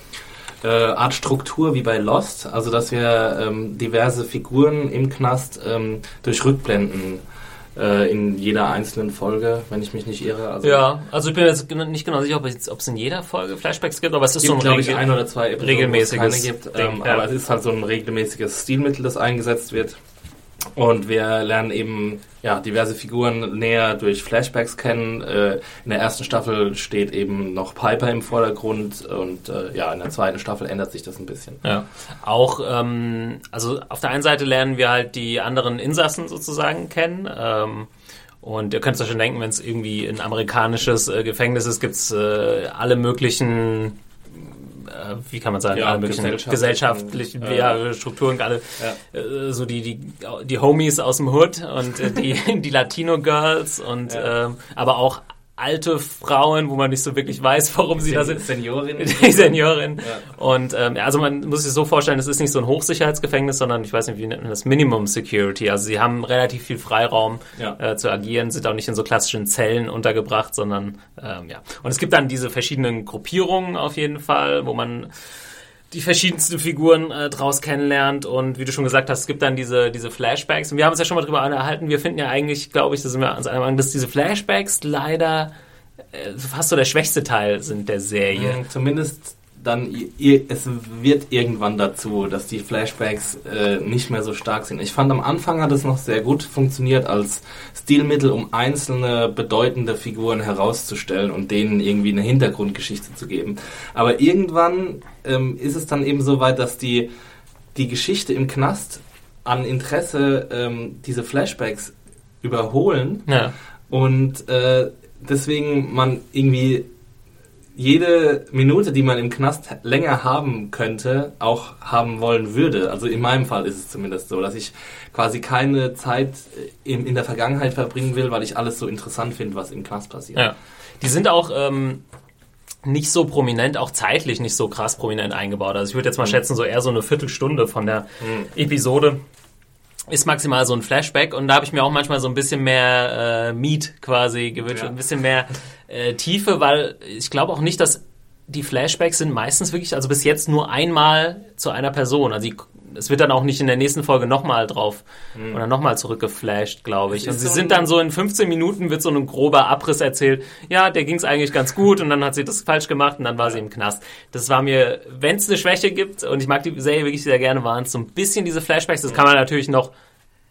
äh, 0.65 0.69
Art 0.69 1.15
Struktur 1.15 1.75
wie 1.75 1.83
bei 1.83 1.99
Lost, 1.99 2.47
also 2.47 2.71
dass 2.71 2.91
wir 2.91 3.39
ähm, 3.41 3.79
diverse 3.79 4.25
Figuren 4.25 4.91
im 4.91 5.09
Knast 5.11 5.61
ähm, 5.65 6.01
durch 6.23 6.45
Rückblenden 6.45 7.21
äh, 7.79 8.11
in 8.11 8.39
jeder 8.39 8.71
einzelnen 8.71 9.11
Folge, 9.11 9.63
wenn 9.71 9.83
ich 9.83 9.93
mich 9.93 10.07
nicht 10.07 10.25
irre. 10.25 10.51
Also 10.51 10.69
Ja, 10.69 11.03
also 11.11 11.29
ich 11.31 11.35
bin 11.35 11.45
jetzt 11.45 11.71
nicht 11.71 12.05
genau 12.05 12.21
sicher, 12.23 12.37
ob 12.37 12.47
es 12.47 12.89
in 12.89 12.97
jeder 12.97 13.23
Folge 13.23 13.57
Flashbacks 13.57 14.01
gibt, 14.01 14.15
aber 14.15 14.25
es 14.25 14.37
ist 14.37 14.43
gibt, 14.43 14.53
so 14.53 14.55
ein 14.55 14.61
glaube 14.61 14.81
ich, 14.81 14.95
ein 14.95 15.11
oder 15.11 15.27
zwei 15.27 15.49
Episoden, 15.49 15.69
regelmäßiges 15.69 16.37
es 16.37 16.43
keine 16.43 16.59
gibt. 16.59 16.77
Ding, 16.77 16.87
Ähm, 16.87 17.03
ja. 17.05 17.15
Aber 17.15 17.25
es 17.25 17.33
ist 17.33 17.51
halt 17.51 17.63
so 17.63 17.71
ein 17.71 17.85
regelmäßiges 17.85 18.63
Stilmittel, 18.63 19.03
das 19.03 19.17
eingesetzt 19.17 19.73
wird. 19.73 19.97
Und 20.75 21.09
wir 21.09 21.43
lernen 21.45 21.71
eben 21.71 22.21
ja, 22.43 22.61
diverse 22.61 22.95
Figuren 22.95 23.59
näher 23.59 23.95
durch 23.95 24.23
Flashbacks 24.23 24.77
kennen. 24.77 25.23
Äh, 25.23 25.61
in 25.85 25.91
der 25.91 25.99
ersten 25.99 26.25
Staffel 26.25 26.75
steht 26.75 27.13
eben 27.13 27.55
noch 27.55 27.75
Piper 27.75 28.11
im 28.11 28.23
Vordergrund 28.23 29.05
und 29.05 29.49
äh, 29.49 29.77
ja, 29.77 29.93
in 29.93 29.99
der 29.99 30.11
zweiten 30.11 30.39
Staffel 30.39 30.69
ändert 30.69 30.93
sich 30.93 31.03
das 31.03 31.19
ein 31.19 31.27
bisschen. 31.27 31.59
Ja. 31.65 31.87
Auch, 32.25 32.61
ähm, 32.69 33.41
also 33.51 33.81
auf 33.89 34.01
der 34.01 34.11
einen 34.11 34.23
Seite 34.23 34.45
lernen 34.45 34.77
wir 34.77 34.91
halt 34.91 35.15
die 35.15 35.41
anderen 35.41 35.79
Insassen 35.79 36.29
sozusagen 36.29 36.89
kennen. 36.89 37.29
Ähm, 37.37 37.89
und 38.47 38.73
ihr 38.75 38.81
könnt 38.81 38.95
es 38.95 39.03
euch 39.03 39.09
schon 39.09 39.19
denken, 39.19 39.41
wenn 39.41 39.51
es 39.51 39.59
irgendwie 39.59 40.07
ein 40.07 40.21
amerikanisches 40.21 41.09
äh, 41.09 41.25
Gefängnis 41.25 41.67
ist, 41.67 41.81
gibt's 41.81 42.13
äh, 42.13 42.69
alle 42.73 42.95
möglichen, 42.95 43.99
wie 45.31 45.41
kann 45.41 45.53
man 45.53 45.61
sagen, 45.61 45.81
Ja, 45.81 45.87
alle 45.87 45.99
möglichen 46.01 46.23
gesellschaftlichen, 46.25 46.51
gesellschaftlichen 46.51 47.43
äh, 47.43 47.57
ja, 47.57 47.93
Strukturen, 47.93 48.41
alle 48.41 48.63
äh, 49.13 49.53
so 49.53 49.67
die, 49.67 49.83
die, 49.83 50.01
die 50.45 50.59
Homies 50.59 50.99
aus 51.01 51.19
dem 51.19 51.29
Hood 51.29 51.63
und 51.65 52.01
äh, 52.01 52.11
die, 52.11 52.35
die 52.61 52.71
Latino 52.71 53.19
Girls 53.21 53.81
und 53.81 54.13
Ja. 54.15 54.47
ähm, 54.47 54.57
aber 54.75 54.99
auch 54.99 55.23
alte 55.57 55.99
Frauen, 55.99 56.69
wo 56.69 56.77
man 56.77 56.91
nicht 56.91 57.03
so 57.03 57.17
wirklich 57.17 57.43
weiß, 57.43 57.77
warum 57.79 57.99
sie 58.01 58.13
da 58.13 58.25
sind. 58.25 58.41
Seniorin. 58.41 58.99
Die 59.23 59.33
Seniorin. 59.33 59.97
Ja. 59.97 60.03
Und 60.45 60.75
ähm, 60.79 60.97
also 60.99 61.19
man 61.19 61.41
muss 61.41 61.63
sich 61.65 61.73
so 61.73 61.87
vorstellen, 61.87 62.19
es 62.19 62.27
ist 62.27 62.39
nicht 62.41 62.53
so 62.53 62.59
ein 62.59 62.67
Hochsicherheitsgefängnis, 62.67 63.57
sondern 63.59 63.83
ich 63.83 63.93
weiß 63.93 64.07
nicht, 64.09 64.19
wie 64.19 64.27
nennt 64.27 64.43
man 64.43 64.51
das, 64.51 64.67
Minimum 64.67 65.07
Security. 65.07 65.71
Also 65.71 65.87
sie 65.87 65.99
haben 65.99 66.25
relativ 66.25 66.63
viel 66.65 66.79
Freiraum 66.79 67.39
Ja. 67.59 67.77
äh, 67.81 67.97
zu 67.97 68.11
agieren, 68.11 68.51
sind 68.51 68.67
auch 68.67 68.75
nicht 68.75 68.89
in 68.89 68.95
so 68.95 69.03
klassischen 69.03 69.47
Zellen 69.47 69.89
untergebracht, 69.89 70.55
sondern 70.55 70.99
ähm, 71.23 71.49
ja. 71.49 71.63
Und 71.83 71.91
es 71.91 71.99
gibt 71.99 72.13
dann 72.13 72.29
diese 72.29 72.51
verschiedenen 72.51 73.05
Gruppierungen 73.07 73.77
auf 73.77 73.97
jeden 73.97 74.21
Fall, 74.21 74.67
wo 74.67 74.75
man 74.75 75.07
die 75.93 76.01
verschiedensten 76.01 76.59
Figuren 76.59 77.11
äh, 77.11 77.31
draus 77.31 77.63
kennenlernt 77.63 78.27
und 78.27 78.59
wie 78.59 78.65
du 78.65 78.73
schon 78.73 78.85
gesagt 78.85 79.09
hast, 79.09 79.21
es 79.21 79.27
gibt 79.27 79.43
dann 79.43 79.57
diese, 79.57 79.91
diese 79.91 80.11
Flashbacks 80.11 80.73
und 80.73 80.79
wir 80.79 80.85
haben 80.85 80.93
uns 80.93 80.99
ja 80.99 81.05
schon 81.05 81.15
mal 81.15 81.25
drüber 81.25 81.45
unterhalten, 81.45 81.89
wir 81.89 82.01
finden 82.01 82.19
ja 82.19 82.29
eigentlich, 82.29 82.73
glaube 82.73 82.95
ich, 82.95 83.03
da 83.03 83.09
sind 83.09 83.21
wir 83.21 83.37
uns 83.37 83.47
einig, 83.47 83.77
dass 83.77 83.93
diese 83.93 84.09
Flashbacks 84.09 84.83
leider 84.83 85.53
äh, 86.13 86.33
fast 86.37 86.71
so 86.71 86.77
der 86.77 86.85
schwächste 86.85 87.23
Teil 87.23 87.63
sind 87.63 87.89
der 87.89 88.01
Serie. 88.01 88.59
Mm, 88.59 88.69
Zumindest 88.69 89.37
dann, 89.67 89.95
es 90.19 90.69
wird 91.03 91.27
irgendwann 91.31 91.77
dazu, 91.77 92.27
dass 92.27 92.47
die 92.47 92.61
Flashbacks 92.61 93.37
äh, 93.45 93.77
nicht 93.81 94.11
mehr 94.11 94.23
so 94.23 94.33
stark 94.35 94.65
sind. 94.67 94.81
Ich 94.81 94.93
fand 94.93 95.11
am 95.11 95.21
Anfang 95.21 95.61
hat 95.61 95.73
es 95.73 95.85
noch 95.85 95.99
sehr 95.99 96.21
gut 96.21 96.43
funktioniert 96.43 97.07
als 97.07 97.43
Stilmittel, 97.75 98.31
um 98.31 98.53
einzelne 98.53 99.29
bedeutende 99.29 99.97
Figuren 99.97 100.41
herauszustellen 100.41 101.31
und 101.31 101.51
denen 101.51 101.81
irgendwie 101.81 102.13
eine 102.13 102.23
Hintergrundgeschichte 102.23 103.15
zu 103.15 103.27
geben. 103.27 103.57
Aber 103.95 104.21
irgendwann 104.21 105.03
ähm, 105.25 105.59
ist 105.59 105.75
es 105.77 105.87
dann 105.87 106.05
eben 106.05 106.23
so 106.23 106.39
weit, 106.41 106.59
dass 106.59 106.79
die, 106.79 107.11
die 107.77 107.89
Geschichte 107.89 108.33
im 108.33 108.47
Knast 108.47 109.01
an 109.45 109.65
Interesse 109.65 110.49
ähm, 110.53 110.97
diese 111.07 111.23
Flashbacks 111.23 111.93
überholen 112.43 113.23
Ja. 113.27 113.53
und 113.91 114.49
äh, 114.49 114.91
deswegen 115.21 115.93
man 115.95 116.21
irgendwie 116.33 116.85
jede 117.79 118.47
Minute, 118.53 118.91
die 118.91 119.03
man 119.03 119.19
im 119.19 119.29
Knast 119.29 119.69
länger 119.83 120.25
haben 120.25 120.71
könnte, 120.71 121.35
auch 121.39 121.79
haben 121.83 122.21
wollen 122.21 122.55
würde. 122.55 122.91
Also 122.91 123.07
in 123.07 123.21
meinem 123.21 123.45
Fall 123.45 123.67
ist 123.67 123.77
es 123.77 123.91
zumindest 123.91 124.31
so, 124.31 124.41
dass 124.41 124.55
ich 124.55 124.73
quasi 125.13 125.43
keine 125.43 125.93
Zeit 125.93 126.31
äh, 126.85 126.93
in, 126.93 127.07
in 127.07 127.15
der 127.15 127.25
Vergangenheit 127.25 127.75
verbringen 127.75 128.17
will, 128.17 128.31
weil 128.31 128.43
ich 128.43 128.57
alles 128.57 128.79
so 128.79 128.87
interessant 128.87 129.35
finde, 129.35 129.57
was 129.57 129.71
im 129.73 129.83
Knast 129.83 130.09
passiert. 130.09 130.39
Ja. 130.39 130.57
Die 131.03 131.09
sind 131.09 131.29
auch 131.29 131.51
ähm, 131.55 132.05
nicht 132.83 133.11
so 133.11 133.27
prominent, 133.27 133.77
auch 133.77 133.91
zeitlich 133.91 134.41
nicht 134.41 134.57
so 134.57 134.69
krass 134.69 134.97
prominent 134.97 135.35
eingebaut. 135.35 135.77
Also 135.77 135.91
ich 135.91 135.95
würde 135.95 136.09
jetzt 136.09 136.17
mal 136.17 136.27
schätzen, 136.27 136.57
so 136.57 136.65
eher 136.65 136.81
so 136.81 136.89
eine 136.89 137.03
Viertelstunde 137.03 137.69
von 137.69 137.85
der 137.85 138.07
Episode 138.57 139.21
ist 140.09 140.27
maximal 140.27 140.65
so 140.67 140.75
ein 140.75 140.83
Flashback 140.83 141.35
und 141.35 141.49
da 141.49 141.55
habe 141.55 141.65
ich 141.65 141.73
mir 141.73 141.83
auch 141.83 141.91
manchmal 141.91 142.21
so 142.21 142.29
ein 142.29 142.35
bisschen 142.35 142.63
mehr 142.63 143.49
äh, 143.49 143.53
Meat 143.53 143.95
quasi 144.01 144.53
gewünscht, 144.53 144.83
Ja. 144.85 144.89
ein 144.89 144.95
bisschen 144.97 145.21
mehr 145.21 145.47
äh, 145.89 146.15
Tiefe, 146.15 146.61
weil 146.61 146.97
ich 147.07 147.31
glaube 147.31 147.53
auch 147.53 147.61
nicht, 147.61 147.81
dass 147.81 148.05
die 148.49 148.63
Flashbacks 148.63 149.19
sind 149.19 149.33
meistens 149.33 149.73
wirklich, 149.73 149.95
also 149.95 150.09
bis 150.09 150.23
jetzt 150.23 150.49
nur 150.49 150.71
einmal 150.71 151.45
zu 151.57 151.71
einer 151.71 151.91
Person. 151.91 152.33
Also 152.33 152.49
die, 152.49 152.57
es 152.97 153.11
wird 153.11 153.21
dann 153.21 153.31
auch 153.31 153.43
nicht 153.43 153.61
in 153.61 153.67
der 153.67 153.77
nächsten 153.77 154.03
Folge 154.03 154.27
nochmal 154.27 154.67
drauf 154.67 155.05
oder 155.55 155.67
nochmal 155.67 155.99
zurückgeflasht, 155.99 156.85
glaube 156.85 157.17
ich. 157.17 157.29
Und 157.29 157.35
sie 157.35 157.47
so 157.47 157.53
sind 157.53 157.71
dann 157.71 157.87
so 157.87 157.99
in 157.99 158.11
15 158.11 158.49
Minuten 158.49 158.91
wird 158.91 159.03
so 159.03 159.11
ein 159.11 159.27
grober 159.27 159.67
Abriss 159.69 160.01
erzählt. 160.01 160.45
Ja, 160.69 160.91
der 160.91 161.05
ging 161.05 161.17
es 161.17 161.25
eigentlich 161.25 161.53
ganz 161.53 161.75
gut 161.75 162.01
und 162.01 162.11
dann 162.11 162.25
hat 162.25 162.35
sie 162.35 162.45
das 162.45 162.63
falsch 162.63 162.89
gemacht 162.89 163.19
und 163.19 163.25
dann 163.25 163.39
war 163.39 163.51
sie 163.51 163.59
im 163.59 163.71
Knast. 163.71 164.03
Das 164.33 164.49
war 164.49 164.63
mir, 164.63 165.01
wenn 165.09 165.37
es 165.37 165.49
eine 165.49 165.59
Schwäche 165.59 165.91
gibt 165.93 166.25
und 166.25 166.43
ich 166.43 166.49
mag 166.49 166.63
die 166.63 166.79
Serie 166.81 167.05
wirklich 167.05 167.23
sehr 167.23 167.39
gerne, 167.39 167.65
waren 167.65 167.85
es 167.85 167.93
so 167.93 167.99
ein 167.99 168.07
bisschen 168.07 168.45
diese 168.45 168.61
Flashbacks. 168.61 169.03
Das 169.03 169.15
kann 169.15 169.27
man 169.27 169.35
natürlich 169.35 169.69
noch 169.69 169.93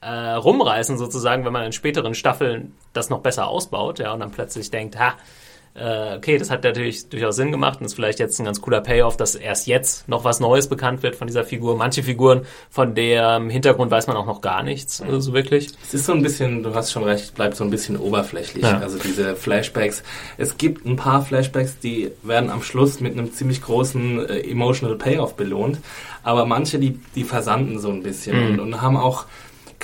äh, 0.02 0.10
rumreißen 0.10 0.98
sozusagen, 0.98 1.46
wenn 1.46 1.54
man 1.54 1.66
in 1.66 1.72
späteren 1.72 2.14
Staffeln 2.14 2.74
das 2.94 3.10
noch 3.10 3.22
besser 3.22 3.48
ausbaut, 3.48 4.00
ja, 4.00 4.14
und 4.14 4.20
dann 4.20 4.32
plötzlich 4.32 4.70
denkt, 4.70 5.00
ha, 5.00 5.16
äh, 5.75 6.15
okay, 6.15 6.38
das 6.38 6.50
hat 6.50 6.63
natürlich 6.63 7.10
durchaus 7.10 7.36
Sinn 7.36 7.51
gemacht 7.51 7.79
und 7.79 7.86
ist 7.86 7.96
vielleicht 7.96 8.20
jetzt 8.20 8.39
ein 8.39 8.46
ganz 8.46 8.62
cooler 8.62 8.79
Payoff, 8.79 9.17
dass 9.17 9.36
erst 9.36 9.67
jetzt 9.67 10.08
noch 10.08 10.24
was 10.24 10.39
Neues 10.39 10.70
bekannt 10.70 11.03
wird 11.03 11.17
von 11.17 11.27
dieser 11.27 11.44
Figur. 11.44 11.75
Manche 11.75 12.01
Figuren, 12.01 12.46
von 12.70 12.96
deren 12.96 13.50
Hintergrund 13.50 13.91
weiß 13.91 14.08
man 14.08 14.15
auch 14.15 14.25
noch 14.25 14.39
gar 14.39 14.63
nichts, 14.63 15.01
also 15.01 15.20
so 15.20 15.34
wirklich. 15.34 15.70
Es 15.84 15.94
ist 15.94 16.05
so 16.05 16.13
ein 16.13 16.22
bisschen, 16.24 16.63
du 16.63 16.74
hast 16.74 16.91
schon 16.91 17.03
recht, 17.03 17.36
bleibt 17.36 17.58
so 17.58 17.65
ein 17.65 17.70
bisschen 17.70 17.98
oberflächlich. 17.98 18.63
Ja. 18.63 18.79
Also 18.79 18.98
diese 18.98 19.36
Flashbacks. 19.36 20.03
Es 20.38 20.58
gibt 20.58 20.86
ein 20.86 20.96
paar 20.96 21.22
Flashbacks, 21.22 21.77
die 21.79 22.12
werden 22.24 22.50
am 22.50 22.63
Schluss 22.63 23.01
mit 23.01 23.13
einem 23.13 23.34
ziemlich 23.34 23.62
großen 23.62 24.29
äh, 24.29 24.50
Emotional 24.50 24.96
Payoff 24.96 25.36
belohnt, 25.36 25.79
aber 26.24 26.46
manche, 26.46 26.79
die, 26.79 27.00
die 27.15 27.25
versanden 27.25 27.79
so 27.79 27.89
ein 27.89 28.01
bisschen 28.01 28.39
mhm. 28.39 28.51
und, 28.51 28.60
und 28.60 28.82
haben 28.82 28.96
auch 28.96 29.25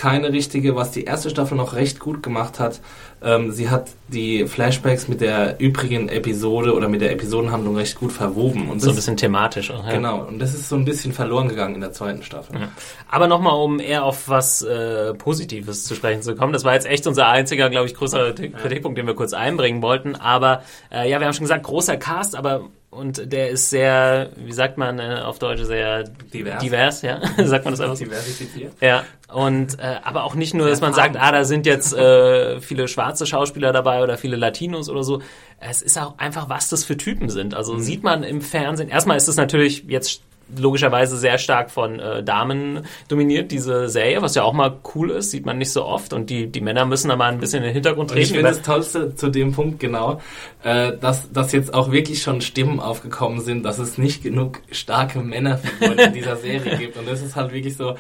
keine 0.02 0.34
richtige, 0.34 0.76
was 0.76 0.90
die 0.90 1.04
erste 1.04 1.30
Staffel 1.30 1.56
noch 1.56 1.76
recht 1.76 2.00
gut 2.00 2.24
gemacht 2.24 2.60
hat. 2.60 2.80
Ähm, 3.24 3.52
sie 3.52 3.70
hat 3.70 3.92
die 4.08 4.48
Flashbacks 4.48 5.08
mit 5.08 5.22
der 5.22 5.60
übrigen 5.60 6.10
Episode 6.10 6.74
oder 6.74 6.90
mit 6.90 7.02
der 7.02 7.12
Episodenhandlung 7.12 7.76
recht 7.78 8.00
gut 8.00 8.12
verwoben. 8.12 8.68
Und 8.68 8.80
so 8.80 8.90
ein 8.90 8.96
bisschen 8.96 9.16
thematisch. 9.16 9.70
Auch, 9.70 9.86
ja. 9.86 9.94
Genau, 9.94 10.26
und 10.26 10.40
das 10.40 10.56
ist 10.56 10.70
so 10.70 10.76
ein 10.76 10.86
bisschen 10.86 11.14
verloren 11.14 11.50
gegangen 11.50 11.76
in 11.76 11.82
der 11.82 11.92
zweiten 11.92 12.24
Staffel. 12.24 12.60
Ja. 12.60 12.70
Aber 13.12 13.28
nochmal, 13.28 13.54
um 13.54 13.80
eher 13.80 14.04
auf 14.04 14.28
was 14.28 14.64
äh, 14.64 15.14
Positives 15.14 15.84
zu 15.84 15.94
sprechen 15.94 16.24
zu 16.24 16.36
kommen. 16.36 16.52
Das 16.52 16.64
war 16.64 16.74
jetzt 16.74 16.88
echt 16.88 17.06
unser 17.06 17.28
einziger, 17.28 17.70
glaube 17.70 17.86
ich, 17.86 17.94
größerer 17.94 18.34
Kritikpunkt, 18.34 18.98
den 18.98 19.06
wir 19.06 19.14
kurz 19.14 19.34
einbringen 19.34 19.84
wollten. 19.84 20.16
Aber 20.16 20.64
äh, 20.92 21.08
ja, 21.08 21.20
wir 21.20 21.28
haben 21.28 21.36
schon 21.36 21.44
gesagt, 21.44 21.62
großer 21.62 21.98
Cast, 21.98 22.36
aber 22.36 22.72
und 22.92 23.32
der 23.32 23.50
ist 23.50 23.70
sehr, 23.70 24.32
wie 24.36 24.52
sagt 24.52 24.78
man 24.78 25.00
äh, 25.00 25.22
auf 25.24 25.40
Deutsch, 25.40 25.62
sehr 25.64 26.04
divers, 26.04 26.62
divers 26.62 27.02
ja, 27.02 27.22
sagt 27.38 27.64
man 27.64 27.74
das 27.74 27.80
einfach 27.80 27.96
so? 27.96 28.04
Diversifiziert. 28.04 28.74
Ja, 28.82 29.06
und 29.34 29.80
äh, 29.80 29.96
aber 30.04 30.26
auch 30.26 30.36
nicht 30.36 30.54
nur, 30.54 30.68
dass 30.68 30.82
man 30.82 30.94
sagt, 30.94 31.16
ah, 31.18 31.32
da 31.32 31.46
sind 31.46 31.66
jetzt 31.66 31.94
äh, 31.98 32.60
viele 32.60 32.90
schwarze 32.90 33.26
Schauspieler 33.26 33.72
dabei 33.72 34.04
oder 34.04 34.18
viele 34.18 34.36
Latinos 34.36 34.90
oder 34.90 35.04
so. 35.04 35.22
Es 35.60 35.82
ist 35.82 35.98
auch 35.98 36.18
einfach, 36.18 36.50
was 36.50 36.68
das 36.68 36.84
für 36.84 36.98
Typen 36.98 37.30
sind. 37.30 37.56
Also 37.56 37.76
mhm. 37.76 37.80
sieht 37.80 38.04
man 38.04 38.24
im 38.24 38.42
Fernsehen. 38.42 38.90
Erstmal 38.90 39.16
ist 39.16 39.30
es 39.30 39.38
natürlich 39.38 39.86
jetzt 39.88 40.22
logischerweise 40.58 41.18
sehr 41.18 41.38
stark 41.38 41.72
von 41.72 42.00
äh, 42.00 42.24
Damen 42.24 42.86
dominiert, 43.08 43.52
diese 43.52 43.90
Serie, 43.90 44.22
was 44.22 44.36
ja 44.36 44.44
auch 44.44 44.54
mal 44.54 44.80
cool 44.96 45.12
ist, 45.12 45.32
sieht 45.32 45.46
man 45.46 45.58
nicht 45.58 45.72
so 45.72 45.86
oft 45.86 46.14
und 46.14 46.30
die, 46.30 46.48
die 46.48 46.62
Männer 46.62 46.86
müssen 46.86 47.10
da 47.10 47.16
mal 47.16 47.32
ein 47.32 47.40
bisschen 47.40 47.60
in 47.60 47.66
den 47.66 47.74
Hintergrund 47.74 48.10
treten. 48.10 48.20
Und 48.20 48.24
ich 48.24 48.32
finde 48.32 48.50
das 48.50 48.62
Tollste 48.62 49.16
zu 49.16 49.30
dem 49.30 49.52
Punkt 49.52 49.80
genau, 49.80 50.22
äh, 50.64 50.98
dass, 50.98 51.32
dass 51.32 51.52
jetzt 51.52 51.74
auch 51.74 51.92
wirklich 51.92 52.22
schon 52.22 52.42
Stimmen 52.42 52.80
aufgekommen 52.80 53.42
sind, 53.42 53.64
dass 53.64 53.80
es 53.80 53.98
nicht 53.98 54.24
genug 54.24 54.62
starke 54.72 55.20
Männerfiguren 55.20 56.00
in 56.00 56.14
dieser 56.14 56.36
Serie 56.36 56.78
gibt 56.80 56.98
und 56.98 57.08
das 57.08 57.22
ist 57.22 57.36
halt 57.36 57.54
wirklich 57.54 57.76
so, 57.76 57.96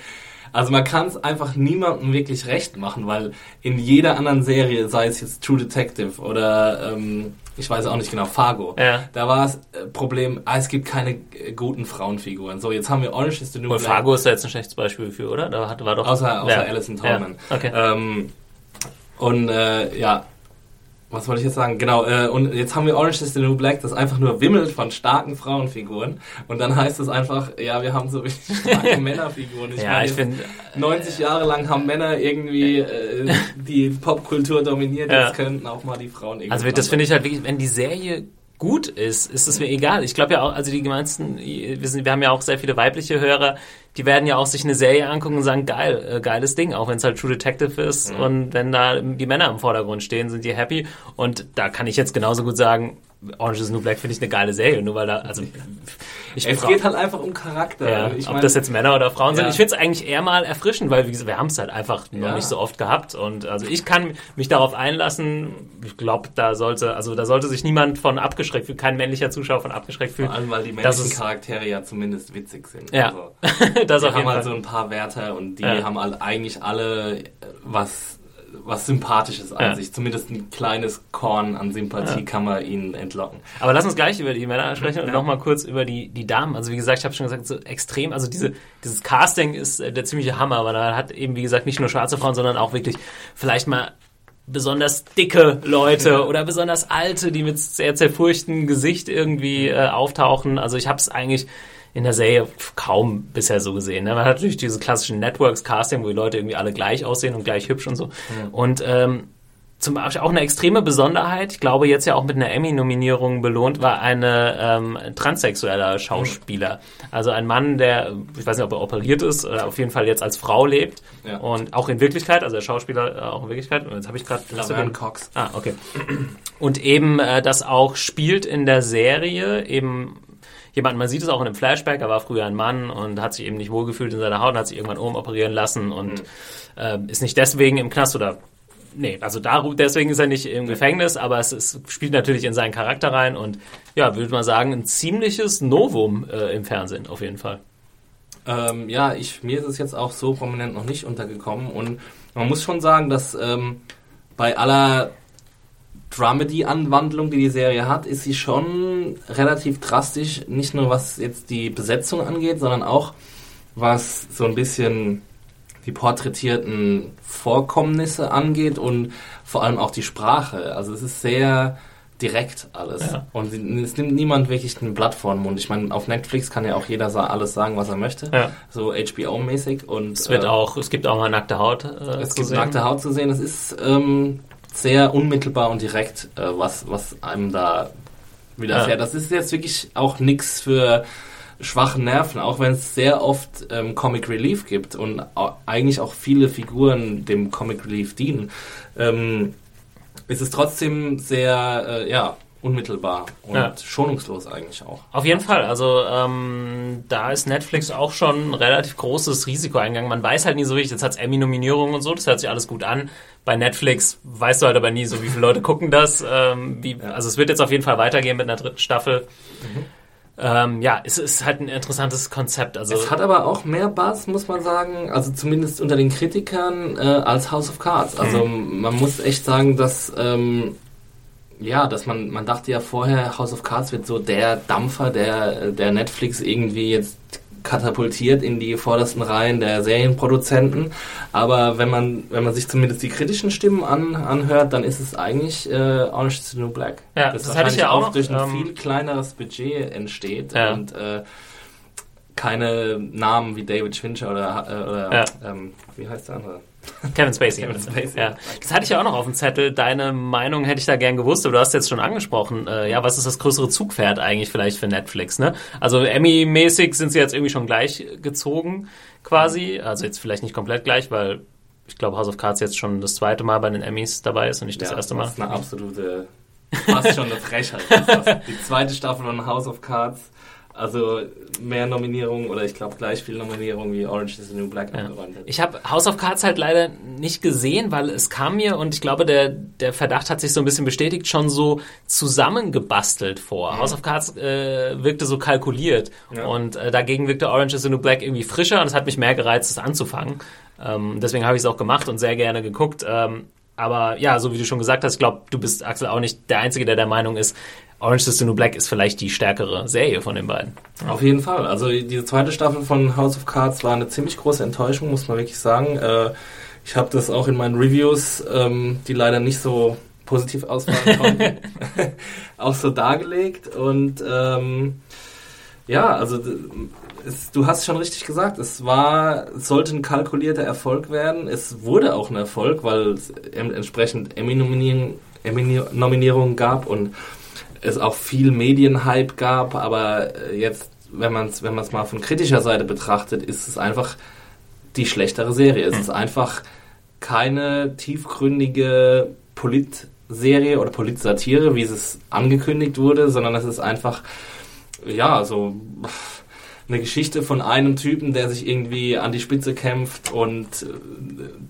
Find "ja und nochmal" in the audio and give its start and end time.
84.99-85.37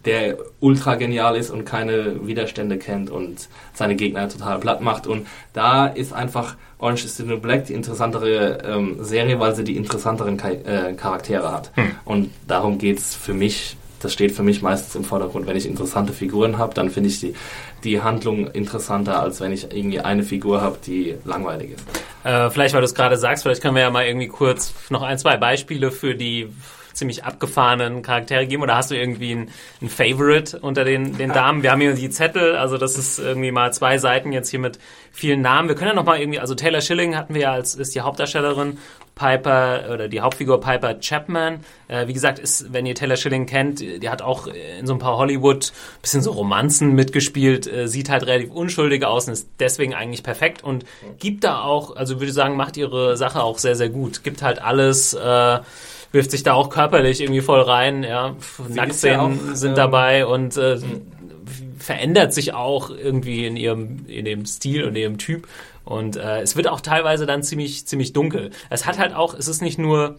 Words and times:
der 0.05 0.38
ultra 0.60 0.95
genial 0.95 1.36
ist 1.36 1.51
und 1.51 1.63
keine 1.65 2.25
Widerstände 2.27 2.77
kennt 2.77 3.10
und 3.10 3.47
seine 3.73 3.95
Gegner 3.95 4.27
total 4.29 4.60
platt 4.60 4.81
macht. 4.81 5.05
Und 5.05 5.27
da 5.53 5.86
ist 5.86 6.12
einfach 6.12 6.55
Orange 6.79 7.05
is 7.05 7.17
the 7.17 7.23
New 7.23 7.38
Black 7.38 7.65
die 7.65 7.73
interessantere 7.73 8.57
ähm, 8.65 8.97
Serie, 9.01 9.39
weil 9.39 9.55
sie 9.55 9.63
die 9.63 9.75
interessanteren 9.75 10.38
Ka 10.38 10.49
äh, 10.49 10.93
Charaktere 10.93 11.51
hat. 11.51 11.71
Und 12.05 12.31
darum 12.47 12.79
geht's 12.79 13.15
für 13.15 13.34
mich. 13.36 13.77
Das 14.01 14.13
steht 14.13 14.31
für 14.31 14.43
mich 14.43 14.61
meistens 14.61 14.95
im 14.95 15.03
Vordergrund. 15.03 15.47
Wenn 15.47 15.57
ich 15.57 15.67
interessante 15.67 16.13
Figuren 16.13 16.57
habe, 16.57 16.73
dann 16.73 16.89
finde 16.89 17.09
ich 17.09 17.19
die, 17.19 17.33
die 17.83 18.01
Handlung 18.01 18.47
interessanter, 18.47 19.21
als 19.21 19.39
wenn 19.41 19.51
ich 19.51 19.71
irgendwie 19.71 19.99
eine 19.99 20.23
Figur 20.23 20.61
habe, 20.61 20.77
die 20.85 21.15
langweilig 21.25 21.71
ist. 21.71 21.85
Äh, 22.23 22.49
vielleicht, 22.49 22.73
weil 22.73 22.81
du 22.81 22.85
es 22.85 22.95
gerade 22.95 23.17
sagst, 23.17 23.43
vielleicht 23.43 23.61
können 23.61 23.75
wir 23.75 23.81
ja 23.81 23.89
mal 23.89 24.05
irgendwie 24.05 24.27
kurz 24.27 24.73
noch 24.89 25.01
ein, 25.01 25.17
zwei 25.17 25.37
Beispiele 25.37 25.91
für 25.91 26.15
die 26.15 26.49
ziemlich 26.93 27.23
abgefahrenen 27.23 28.01
Charaktere 28.01 28.45
geben 28.45 28.63
oder 28.63 28.75
hast 28.75 28.91
du 28.91 28.95
irgendwie 28.95 29.33
ein, 29.33 29.49
ein 29.81 29.89
Favorite 29.89 30.59
unter 30.59 30.83
den, 30.83 31.17
den 31.17 31.31
Damen? 31.31 31.63
Wir 31.63 31.71
haben 31.71 31.81
hier 31.81 31.93
die 31.93 32.09
Zettel, 32.09 32.55
also 32.55 32.77
das 32.77 32.97
ist 32.97 33.19
irgendwie 33.19 33.51
mal 33.51 33.73
zwei 33.73 33.97
Seiten 33.97 34.31
jetzt 34.31 34.49
hier 34.49 34.59
mit 34.59 34.79
vielen 35.11 35.41
Namen. 35.41 35.67
Wir 35.67 35.75
können 35.75 35.89
ja 35.89 35.95
noch 35.95 36.05
mal 36.05 36.19
irgendwie, 36.19 36.39
also 36.39 36.55
Taylor 36.55 36.81
Schilling 36.81 37.15
hatten 37.15 37.33
wir 37.33 37.41
ja 37.41 37.51
als 37.53 37.75
ist 37.75 37.95
die 37.95 38.01
Hauptdarstellerin, 38.01 38.77
Piper 39.15 39.89
oder 39.93 40.08
die 40.08 40.21
Hauptfigur 40.21 40.60
Piper 40.60 41.00
Chapman. 41.00 41.60
Äh, 41.88 42.08
wie 42.08 42.13
gesagt, 42.13 42.39
ist, 42.39 42.74
wenn 42.74 42.86
ihr 42.86 42.95
Taylor 42.95 43.17
Schilling 43.17 43.45
kennt, 43.45 43.80
die 43.80 44.10
hat 44.10 44.21
auch 44.21 44.47
in 44.47 44.88
so 44.88 44.93
ein 44.93 45.00
paar 45.00 45.17
Hollywood 45.17 45.71
bisschen 46.02 46.21
so 46.21 46.32
Romanzen 46.32 46.93
mitgespielt, 46.93 47.71
äh, 47.71 47.88
sieht 47.88 48.10
halt 48.10 48.26
relativ 48.26 48.52
unschuldig 48.52 49.06
aus 49.06 49.28
und 49.28 49.34
ist 49.34 49.50
deswegen 49.60 49.93
eigentlich 49.93 50.24
perfekt 50.24 50.63
und 50.63 50.86
gibt 51.19 51.43
da 51.43 51.62
auch, 51.62 51.95
also 51.95 52.15
würde 52.15 52.28
ich 52.28 52.34
sagen, 52.34 52.56
macht 52.56 52.78
ihre 52.78 53.17
Sache 53.17 53.43
auch 53.43 53.58
sehr, 53.58 53.76
sehr 53.76 53.89
gut. 53.89 54.24
Gibt 54.24 54.41
halt 54.41 54.62
alles, 54.62 55.13
äh, 55.13 55.60
wirft 56.12 56.32
sich 56.32 56.43
da 56.43 56.54
auch 56.54 56.69
körperlich 56.69 57.21
irgendwie 57.21 57.41
voll 57.41 57.62
rein, 57.62 58.04
ja. 58.04 58.36
Nacktszenen 58.67 59.39
ja 59.50 59.56
sind 59.56 59.71
ähm, 59.71 59.76
dabei 59.76 60.26
und 60.26 60.58
äh, 60.58 60.78
verändert 61.78 62.34
sich 62.34 62.54
auch 62.54 62.89
irgendwie 62.89 63.45
in 63.45 63.58
ihrem, 63.58 64.06
in 64.08 64.26
dem 64.26 64.45
Stil 64.45 64.84
und 64.84 64.95
ihrem 64.95 65.17
Typ. 65.17 65.47
Und 65.91 66.15
äh, 66.15 66.41
es 66.41 66.56
wird 66.56 66.67
auch 66.67 66.82
teilweise 66.82 67.25
dann 67.25 67.43
ziemlich, 67.43 67.86
ziemlich 67.86 68.13
dunkel. 68.13 68.51
Es 68.69 68.86
hat 68.86 68.97
halt 68.97 69.13
auch, 69.13 69.34
es 69.34 69.47
ist 69.47 69.62
nicht 69.62 69.77
nur 69.77 70.17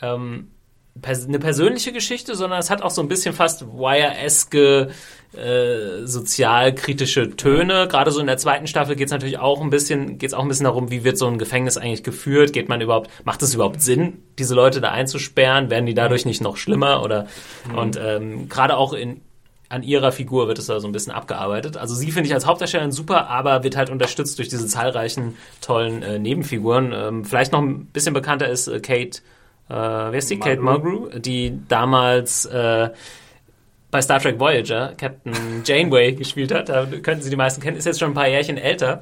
ähm, 0.00 0.52
pers 1.02 1.26
eine 1.26 1.38
persönliche 1.38 1.92
Geschichte, 1.92 2.34
sondern 2.34 2.58
es 2.58 2.70
hat 2.70 2.82
auch 2.82 2.90
so 2.90 3.02
ein 3.02 3.08
bisschen 3.08 3.34
fast 3.34 3.66
Wire-eske 3.66 4.90
äh, 5.36 6.06
sozialkritische 6.06 7.36
Töne. 7.36 7.88
Gerade 7.88 8.10
so 8.10 8.20
in 8.20 8.26
der 8.26 8.38
zweiten 8.38 8.66
Staffel 8.66 8.96
geht 8.96 9.06
es 9.06 9.12
natürlich 9.12 9.38
auch 9.38 9.60
ein 9.60 9.70
bisschen, 9.70 10.18
geht 10.18 10.30
es 10.30 10.34
auch 10.34 10.42
ein 10.42 10.48
bisschen 10.48 10.64
darum, 10.64 10.90
wie 10.90 11.04
wird 11.04 11.18
so 11.18 11.26
ein 11.26 11.38
Gefängnis 11.38 11.76
eigentlich 11.76 12.04
geführt? 12.04 12.52
Geht 12.52 12.68
man 12.68 12.80
überhaupt, 12.80 13.10
macht 13.24 13.42
es 13.42 13.54
überhaupt 13.54 13.82
Sinn, 13.82 14.22
diese 14.38 14.54
Leute 14.54 14.80
da 14.80 14.90
einzusperren? 14.92 15.70
Werden 15.70 15.86
die 15.86 15.94
dadurch 15.94 16.24
nicht 16.24 16.40
noch 16.40 16.56
schlimmer? 16.56 17.02
Oder 17.02 17.26
und 17.74 17.98
ähm, 18.00 18.48
gerade 18.48 18.76
auch 18.76 18.92
in 18.92 19.20
an 19.68 19.82
ihrer 19.82 20.12
Figur 20.12 20.48
wird 20.48 20.58
es 20.58 20.66
da 20.66 20.78
so 20.80 20.86
ein 20.86 20.92
bisschen 20.92 21.12
abgearbeitet. 21.12 21.76
Also 21.76 21.94
sie 21.94 22.12
finde 22.12 22.28
ich 22.28 22.34
als 22.34 22.46
Hauptdarstellerin 22.46 22.92
super, 22.92 23.28
aber 23.28 23.64
wird 23.64 23.76
halt 23.76 23.90
unterstützt 23.90 24.38
durch 24.38 24.48
diese 24.48 24.66
zahlreichen 24.66 25.36
tollen 25.60 26.02
äh, 26.02 26.18
Nebenfiguren. 26.18 26.92
Ähm, 26.94 27.24
vielleicht 27.24 27.52
noch 27.52 27.60
ein 27.60 27.86
bisschen 27.86 28.14
bekannter 28.14 28.48
ist 28.48 28.68
äh, 28.68 28.80
Kate, 28.80 29.18
äh, 29.68 29.74
wer 29.74 30.14
ist 30.14 30.30
die? 30.30 30.38
Kate 30.38 30.60
Mulgrew, 30.60 31.08
die 31.18 31.58
damals 31.68 32.44
äh, 32.46 32.90
bei 33.90 34.02
Star 34.02 34.20
Trek 34.20 34.38
Voyager 34.38 34.92
Captain 34.96 35.62
Janeway 35.64 36.12
gespielt 36.16 36.52
hat. 36.52 36.68
Da 36.68 36.86
könnten 36.86 37.22
Sie 37.22 37.30
die 37.30 37.36
meisten 37.36 37.60
kennen. 37.60 37.76
Ist 37.76 37.86
jetzt 37.86 37.98
schon 37.98 38.12
ein 38.12 38.14
paar 38.14 38.28
Jährchen 38.28 38.58
älter 38.58 39.00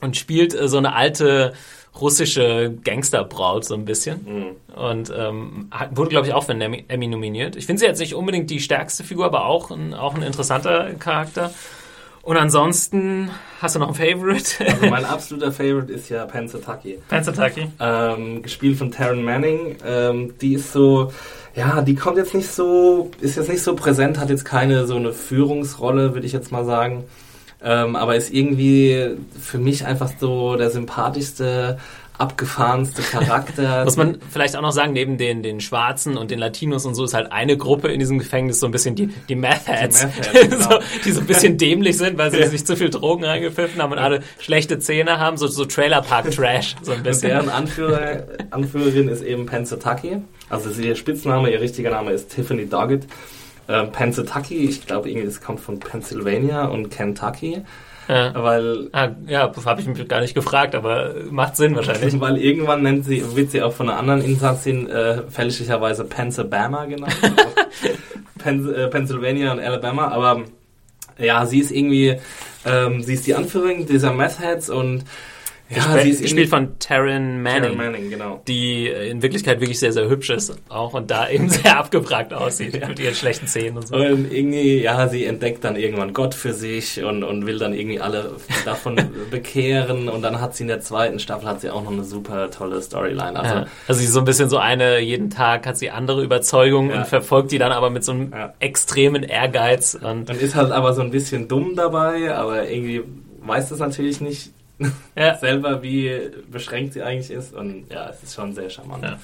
und 0.00 0.16
spielt 0.16 0.54
äh, 0.54 0.68
so 0.68 0.78
eine 0.78 0.94
alte 0.94 1.54
russische 1.98 2.74
Gangsterbraut 2.84 3.64
so 3.64 3.74
ein 3.74 3.84
bisschen. 3.84 4.56
Und 4.74 5.12
ähm, 5.16 5.70
wurde, 5.92 6.10
glaube 6.10 6.26
ich, 6.26 6.34
auch 6.34 6.44
für 6.44 6.52
einen 6.52 6.60
Emmy, 6.60 6.84
Emmy 6.88 7.06
nominiert. 7.06 7.56
Ich 7.56 7.66
finde 7.66 7.80
sie 7.80 7.86
jetzt 7.86 7.98
nicht 7.98 8.14
unbedingt 8.14 8.50
die 8.50 8.60
stärkste 8.60 9.04
Figur, 9.04 9.26
aber 9.26 9.46
auch 9.46 9.70
ein, 9.70 9.94
auch 9.94 10.14
ein 10.14 10.22
interessanter 10.22 10.94
Charakter. 10.98 11.52
Und 12.22 12.36
ansonsten, 12.36 13.30
hast 13.60 13.74
du 13.74 13.78
noch 13.78 13.88
ein 13.88 13.94
Favorite? 13.94 14.64
Also 14.64 14.86
mein 14.86 15.04
absoluter 15.06 15.52
Favorite 15.52 15.90
ist 15.92 16.10
ja 16.10 16.26
Pensataki. 16.26 16.98
Pensataki. 17.08 17.68
ähm, 17.80 18.42
gespielt 18.42 18.76
von 18.76 18.92
Taryn 18.92 19.24
Manning. 19.24 19.76
Ähm, 19.84 20.34
die 20.40 20.54
ist 20.54 20.72
so, 20.72 21.12
ja, 21.54 21.80
die 21.80 21.94
kommt 21.94 22.18
jetzt 22.18 22.34
nicht 22.34 22.50
so, 22.50 23.10
ist 23.20 23.36
jetzt 23.36 23.48
nicht 23.48 23.62
so 23.62 23.74
präsent, 23.74 24.18
hat 24.18 24.28
jetzt 24.28 24.44
keine 24.44 24.86
so 24.86 24.96
eine 24.96 25.12
Führungsrolle, 25.12 26.12
würde 26.12 26.26
ich 26.26 26.32
jetzt 26.32 26.52
mal 26.52 26.64
sagen. 26.64 27.04
Ähm, 27.62 27.96
aber 27.96 28.16
ist 28.16 28.32
irgendwie 28.32 29.16
für 29.40 29.58
mich 29.58 29.84
einfach 29.84 30.10
so 30.18 30.56
der 30.56 30.70
sympathischste 30.70 31.78
abgefahrenste 32.20 33.02
Charakter. 33.02 33.84
Muss 33.84 33.96
man 33.96 34.18
vielleicht 34.30 34.54
auch 34.54 34.60
noch 34.60 34.72
sagen, 34.72 34.92
neben 34.92 35.16
den, 35.16 35.42
den 35.42 35.60
Schwarzen 35.60 36.16
und 36.18 36.30
den 36.30 36.38
Latinos 36.38 36.84
und 36.84 36.94
so 36.94 37.04
ist 37.04 37.14
halt 37.14 37.32
eine 37.32 37.56
Gruppe 37.56 37.88
in 37.88 37.98
diesem 37.98 38.18
Gefängnis 38.18 38.60
so 38.60 38.66
ein 38.66 38.72
bisschen 38.72 38.94
die, 38.94 39.08
die 39.28 39.34
Meth 39.34 39.66
Heads, 39.66 40.06
die, 40.06 40.48
genau. 40.48 40.70
so, 40.70 40.78
die 41.04 41.12
so 41.12 41.20
ein 41.20 41.26
bisschen 41.26 41.56
dämlich 41.58 41.96
sind, 41.96 42.18
weil 42.18 42.30
sie 42.30 42.44
sich 42.46 42.66
zu 42.66 42.76
viel 42.76 42.90
Drogen 42.90 43.24
reingepfiffen 43.24 43.80
haben 43.80 43.92
und 43.92 43.98
alle 43.98 44.20
schlechte 44.38 44.78
Zähne 44.78 45.18
haben, 45.18 45.38
so, 45.38 45.46
so 45.46 45.64
Trailer 45.64 46.02
Park 46.02 46.30
Trash, 46.30 46.76
so 46.82 46.92
ein 46.92 47.02
bisschen. 47.02 47.30
Und 47.30 47.46
deren 47.46 47.48
Anführer, 47.48 48.24
Anführerin 48.50 49.08
ist 49.08 49.22
eben 49.22 49.46
Pensataki. 49.46 50.18
Also 50.50 50.70
ihr 50.80 50.96
Spitzname, 50.96 51.50
ihr 51.50 51.60
richtiger 51.60 51.90
Name 51.90 52.12
ist 52.12 52.30
Tiffany 52.34 52.68
Doggett. 52.68 53.06
Ähm, 53.70 53.92
Pensataki, 53.92 54.56
ich 54.56 54.84
glaube 54.84 55.08
irgendwie 55.08 55.28
das 55.28 55.40
kommt 55.40 55.60
von 55.60 55.78
Pennsylvania 55.78 56.64
und 56.64 56.90
Kentucky. 56.90 57.62
Ja. 58.08 58.34
Weil, 58.34 58.88
ah, 58.90 59.10
ja, 59.28 59.52
habe 59.64 59.80
ich 59.80 59.86
mich 59.86 60.08
gar 60.08 60.20
nicht 60.20 60.34
gefragt, 60.34 60.74
aber 60.74 61.14
macht 61.30 61.54
Sinn 61.56 61.76
wahrscheinlich. 61.76 62.18
Weil 62.20 62.38
irgendwann 62.38 62.82
nennt 62.82 63.04
sie, 63.04 63.22
wird 63.36 63.52
sie 63.52 63.62
auch 63.62 63.72
von 63.72 63.88
einer 63.88 64.00
anderen 64.00 64.22
Insassin 64.22 64.88
äh, 64.88 65.22
fälschlicherweise 65.30 66.04
Pennsylvania 66.04 66.86
genannt. 66.86 67.16
Penn, 68.38 68.74
äh, 68.74 68.88
Pennsylvania 68.88 69.52
und 69.52 69.60
Alabama, 69.60 70.08
aber 70.08 70.42
ja, 71.18 71.46
sie 71.46 71.60
ist 71.60 71.70
irgendwie, 71.70 72.16
ähm, 72.64 73.02
sie 73.02 73.14
ist 73.14 73.28
die 73.28 73.36
Anführerin 73.36 73.86
dieser 73.86 74.12
Meth 74.12 74.40
Heads 74.40 74.70
und 74.70 75.04
ja, 75.70 75.98
sie 76.02 76.10
ist 76.10 76.22
gespielt 76.22 76.48
von 76.48 76.78
Taryn 76.78 77.42
Manning, 77.42 77.62
Taryn 77.62 77.76
Manning 77.76 78.10
genau. 78.10 78.42
die 78.48 78.88
in 78.88 79.22
Wirklichkeit 79.22 79.60
wirklich 79.60 79.78
sehr, 79.78 79.92
sehr 79.92 80.08
hübsch 80.08 80.30
ist 80.30 80.56
auch 80.68 80.94
und 80.94 81.10
da 81.10 81.28
eben 81.30 81.48
sehr 81.48 81.78
abgebragt 81.78 82.32
aussieht 82.32 82.86
mit 82.86 82.98
ihren 82.98 83.14
schlechten 83.14 83.46
Zähnen 83.46 83.76
und 83.76 83.88
so. 83.88 83.94
Und 83.94 84.32
irgendwie, 84.32 84.82
ja, 84.82 85.08
sie 85.08 85.24
entdeckt 85.24 85.64
dann 85.64 85.76
irgendwann 85.76 86.12
Gott 86.12 86.34
für 86.34 86.52
sich 86.52 87.02
und, 87.02 87.22
und 87.22 87.46
will 87.46 87.58
dann 87.58 87.72
irgendwie 87.72 88.00
alle 88.00 88.32
davon 88.64 89.00
bekehren 89.30 90.08
und 90.08 90.22
dann 90.22 90.40
hat 90.40 90.56
sie 90.56 90.64
in 90.64 90.68
der 90.68 90.80
zweiten 90.80 91.18
Staffel 91.20 91.48
hat 91.48 91.60
sie 91.60 91.70
auch 91.70 91.84
noch 91.84 91.92
eine 91.92 92.04
super 92.04 92.50
tolle 92.50 92.82
Storyline. 92.82 93.38
Also, 93.38 93.54
ja. 93.54 93.66
also 93.86 93.98
sie 93.98 94.06
ist 94.06 94.12
so 94.12 94.20
ein 94.20 94.24
bisschen 94.24 94.48
so 94.48 94.58
eine, 94.58 94.98
jeden 94.98 95.30
Tag 95.30 95.66
hat 95.66 95.78
sie 95.78 95.90
andere 95.90 96.22
Überzeugungen 96.22 96.90
ja. 96.90 96.98
und 96.98 97.06
verfolgt 97.06 97.52
die 97.52 97.58
dann 97.58 97.72
aber 97.72 97.90
mit 97.90 98.04
so 98.04 98.12
einem 98.12 98.32
ja. 98.32 98.54
extremen 98.58 99.22
Ehrgeiz. 99.22 99.94
Und, 99.94 100.30
und 100.30 100.40
ist 100.40 100.54
halt 100.56 100.72
aber 100.72 100.94
so 100.94 101.02
ein 101.02 101.10
bisschen 101.10 101.46
dumm 101.46 101.76
dabei, 101.76 102.34
aber 102.34 102.68
irgendwie 102.68 103.02
weiß 103.42 103.70
das 103.70 103.78
natürlich 103.78 104.20
nicht 104.20 104.52
ja. 105.16 105.36
selber, 105.36 105.82
wie 105.82 106.30
beschränkt 106.50 106.94
sie 106.94 107.02
eigentlich 107.02 107.30
ist. 107.30 107.54
Und 107.54 107.86
ja, 107.90 108.08
es 108.10 108.22
ist 108.22 108.34
schon 108.34 108.54
sehr 108.54 108.70
charmant. 108.70 109.02
Ja. 109.02 109.18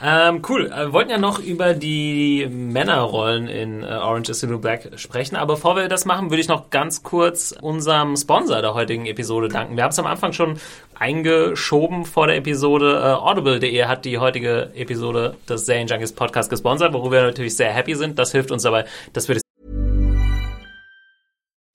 Ähm, 0.00 0.42
cool. 0.48 0.70
Wir 0.70 0.92
wollten 0.92 1.10
ja 1.10 1.18
noch 1.18 1.40
über 1.40 1.74
die 1.74 2.46
Männerrollen 2.48 3.48
in 3.48 3.82
äh, 3.82 3.86
Orange 3.86 4.30
is 4.30 4.40
the 4.40 4.46
New 4.46 4.58
Black 4.58 4.90
sprechen. 4.96 5.34
Aber 5.34 5.54
bevor 5.54 5.76
wir 5.76 5.88
das 5.88 6.04
machen, 6.04 6.30
würde 6.30 6.40
ich 6.40 6.48
noch 6.48 6.70
ganz 6.70 7.02
kurz 7.02 7.52
unserem 7.60 8.16
Sponsor 8.16 8.60
der 8.60 8.74
heutigen 8.74 9.06
Episode 9.06 9.48
danken. 9.48 9.76
Wir 9.76 9.82
haben 9.82 9.90
es 9.90 9.98
am 9.98 10.06
Anfang 10.06 10.32
schon 10.32 10.58
eingeschoben 10.94 12.04
vor 12.04 12.28
der 12.28 12.36
Episode. 12.36 13.00
Äh, 13.02 13.12
Audible.de 13.14 13.84
hat 13.84 14.04
die 14.04 14.18
heutige 14.18 14.70
Episode 14.74 15.36
des 15.48 15.64
Zane 15.64 15.86
Junkies 15.86 16.12
Podcast 16.12 16.50
gesponsert, 16.50 16.92
worüber 16.92 17.16
wir 17.16 17.22
natürlich 17.22 17.56
sehr 17.56 17.72
happy 17.72 17.94
sind. 17.94 18.18
Das 18.18 18.32
hilft 18.32 18.50
uns 18.50 18.62
dabei, 18.62 18.84
dass 19.12 19.26
wir 19.28 19.34
das 19.34 19.47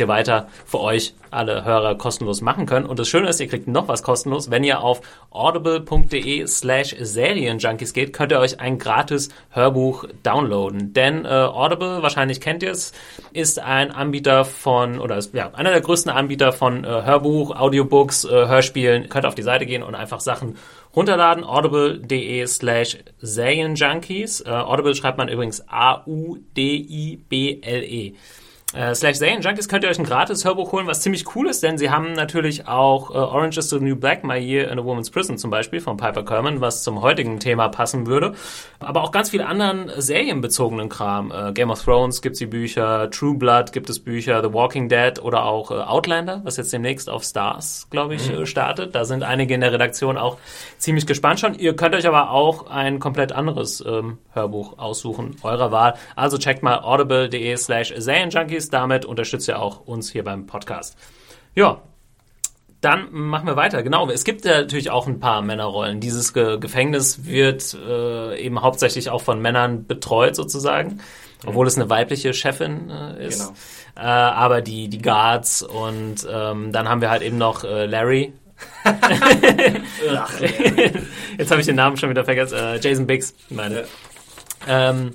Ihr 0.00 0.08
weiter 0.08 0.48
für 0.64 0.80
euch 0.80 1.14
alle 1.30 1.64
Hörer 1.64 1.96
kostenlos 1.96 2.40
machen 2.40 2.66
können. 2.66 2.86
Und 2.86 2.98
das 2.98 3.08
Schöne 3.08 3.28
ist, 3.28 3.40
ihr 3.40 3.48
kriegt 3.48 3.68
noch 3.68 3.88
was 3.88 4.02
kostenlos. 4.02 4.50
Wenn 4.50 4.64
ihr 4.64 4.80
auf 4.80 5.00
audible.de 5.30 6.46
slash 6.46 6.96
Serienjunkies 6.98 7.92
geht, 7.92 8.12
könnt 8.12 8.32
ihr 8.32 8.40
euch 8.40 8.58
ein 8.60 8.78
gratis 8.78 9.28
Hörbuch 9.50 10.06
downloaden. 10.22 10.92
Denn 10.92 11.24
äh, 11.24 11.28
Audible, 11.28 12.02
wahrscheinlich 12.02 12.40
kennt 12.40 12.62
ihr 12.62 12.70
es, 12.70 12.92
ist 13.32 13.58
ein 13.58 13.90
Anbieter 13.90 14.44
von, 14.44 14.98
oder 14.98 15.16
ist 15.16 15.34
ja, 15.34 15.50
einer 15.52 15.70
der 15.70 15.80
größten 15.80 16.10
Anbieter 16.10 16.52
von 16.52 16.84
äh, 16.84 16.88
Hörbuch, 16.88 17.54
Audiobooks, 17.54 18.24
äh, 18.24 18.28
Hörspielen. 18.30 19.02
Ihr 19.02 19.08
könnt 19.08 19.26
auf 19.26 19.34
die 19.34 19.42
Seite 19.42 19.66
gehen 19.66 19.82
und 19.82 19.94
einfach 19.94 20.20
Sachen 20.20 20.56
runterladen. 20.94 21.44
audible.de 21.44 22.46
slash 22.46 22.98
Serienjunkies. 23.20 24.40
Äh, 24.40 24.50
Audible 24.50 24.94
schreibt 24.94 25.18
man 25.18 25.28
übrigens 25.28 25.62
A-U-D-I-B-L-E 25.68 26.46
äh, 28.76 28.94
slash 28.94 29.16
Serien 29.16 29.40
Junkies 29.40 29.68
könnt 29.68 29.84
ihr 29.84 29.90
euch 29.90 29.98
ein 29.98 30.04
gratis 30.04 30.44
Hörbuch 30.44 30.72
holen, 30.72 30.86
was 30.86 31.00
ziemlich 31.00 31.34
cool 31.34 31.48
ist, 31.48 31.62
denn 31.62 31.78
sie 31.78 31.90
haben 31.90 32.12
natürlich 32.12 32.68
auch 32.68 33.10
äh, 33.10 33.14
Orange 33.14 33.58
is 33.58 33.70
the 33.70 33.80
New 33.80 33.96
Black, 33.96 34.22
My 34.22 34.36
Year 34.36 34.70
in 34.70 34.78
a 34.78 34.84
Woman's 34.84 35.10
Prison 35.10 35.38
zum 35.38 35.50
Beispiel 35.50 35.80
von 35.80 35.96
Piper 35.96 36.24
Kerman, 36.24 36.60
was 36.60 36.82
zum 36.82 37.00
heutigen 37.00 37.40
Thema 37.40 37.68
passen 37.68 38.06
würde. 38.06 38.34
Aber 38.78 39.02
auch 39.02 39.12
ganz 39.12 39.30
viel 39.30 39.40
anderen 39.40 39.90
serienbezogenen 39.96 40.90
Kram. 40.90 41.32
Äh, 41.32 41.52
Game 41.52 41.70
of 41.70 41.82
Thrones 41.82 42.20
gibt's 42.20 42.38
die 42.38 42.46
Bücher, 42.46 43.10
True 43.10 43.34
Blood 43.34 43.72
gibt 43.72 43.88
es 43.88 43.98
Bücher, 43.98 44.42
The 44.42 44.52
Walking 44.52 44.90
Dead 44.90 45.22
oder 45.22 45.44
auch 45.44 45.70
äh, 45.70 45.74
Outlander, 45.74 46.42
was 46.44 46.58
jetzt 46.58 46.72
demnächst 46.72 47.08
auf 47.08 47.24
Stars, 47.24 47.86
glaube 47.90 48.14
ich, 48.14 48.30
mhm. 48.30 48.42
Äh, 48.42 48.46
startet. 48.46 48.94
Da 48.94 49.06
sind 49.06 49.22
einige 49.22 49.54
in 49.54 49.62
der 49.62 49.72
Redaktion 49.72 50.18
auch 50.18 50.36
ziemlich 50.76 51.06
gespannt 51.06 51.40
schon. 51.40 51.54
Ihr 51.54 51.74
könnt 51.74 51.94
euch 51.94 52.06
aber 52.06 52.30
auch 52.30 52.68
ein 52.68 52.98
komplett 52.98 53.32
anderes 53.32 53.82
ähm, 53.86 54.18
Hörbuch 54.32 54.78
aussuchen, 54.78 55.36
eurer 55.42 55.72
Wahl. 55.72 55.94
Also 56.14 56.36
checkt 56.36 56.62
mal 56.62 56.80
audible.de 56.80 57.56
slash 57.56 57.94
Serienjunkies 57.96 58.65
ist. 58.66 58.72
Damit 58.72 59.04
unterstützt 59.04 59.48
ihr 59.48 59.60
auch 59.60 59.80
uns 59.80 60.10
hier 60.10 60.24
beim 60.24 60.46
Podcast. 60.46 60.96
Ja, 61.54 61.82
dann 62.80 63.12
machen 63.12 63.46
wir 63.46 63.56
weiter. 63.56 63.82
Genau, 63.82 64.08
es 64.10 64.24
gibt 64.24 64.44
ja 64.44 64.60
natürlich 64.60 64.90
auch 64.90 65.06
ein 65.06 65.18
paar 65.18 65.42
Männerrollen. 65.42 66.00
Dieses 66.00 66.32
Ge 66.34 66.58
Gefängnis 66.58 67.24
wird 67.24 67.74
äh, 67.74 68.38
eben 68.38 68.60
hauptsächlich 68.62 69.10
auch 69.10 69.22
von 69.22 69.40
Männern 69.40 69.86
betreut 69.86 70.36
sozusagen, 70.36 71.00
obwohl 71.46 71.64
mhm. 71.64 71.68
es 71.68 71.76
eine 71.76 71.88
weibliche 71.90 72.34
Chefin 72.34 72.90
äh, 72.90 73.26
ist. 73.26 73.40
Genau. 73.40 73.56
Äh, 73.96 74.00
aber 74.10 74.60
die, 74.60 74.88
die 74.88 75.00
Guards 75.00 75.62
und 75.62 76.26
ähm, 76.30 76.72
dann 76.72 76.88
haben 76.88 77.00
wir 77.00 77.10
halt 77.10 77.22
eben 77.22 77.38
noch 77.38 77.64
äh, 77.64 77.86
Larry. 77.86 78.34
Jetzt 81.38 81.50
habe 81.50 81.60
ich 81.60 81.66
den 81.66 81.76
Namen 81.76 81.96
schon 81.96 82.10
wieder 82.10 82.24
vergessen. 82.24 82.58
Äh, 82.58 82.78
Jason 82.78 83.06
Biggs, 83.06 83.34
meine. 83.48 83.84
Ja. 84.66 84.90
Ähm, 84.90 85.14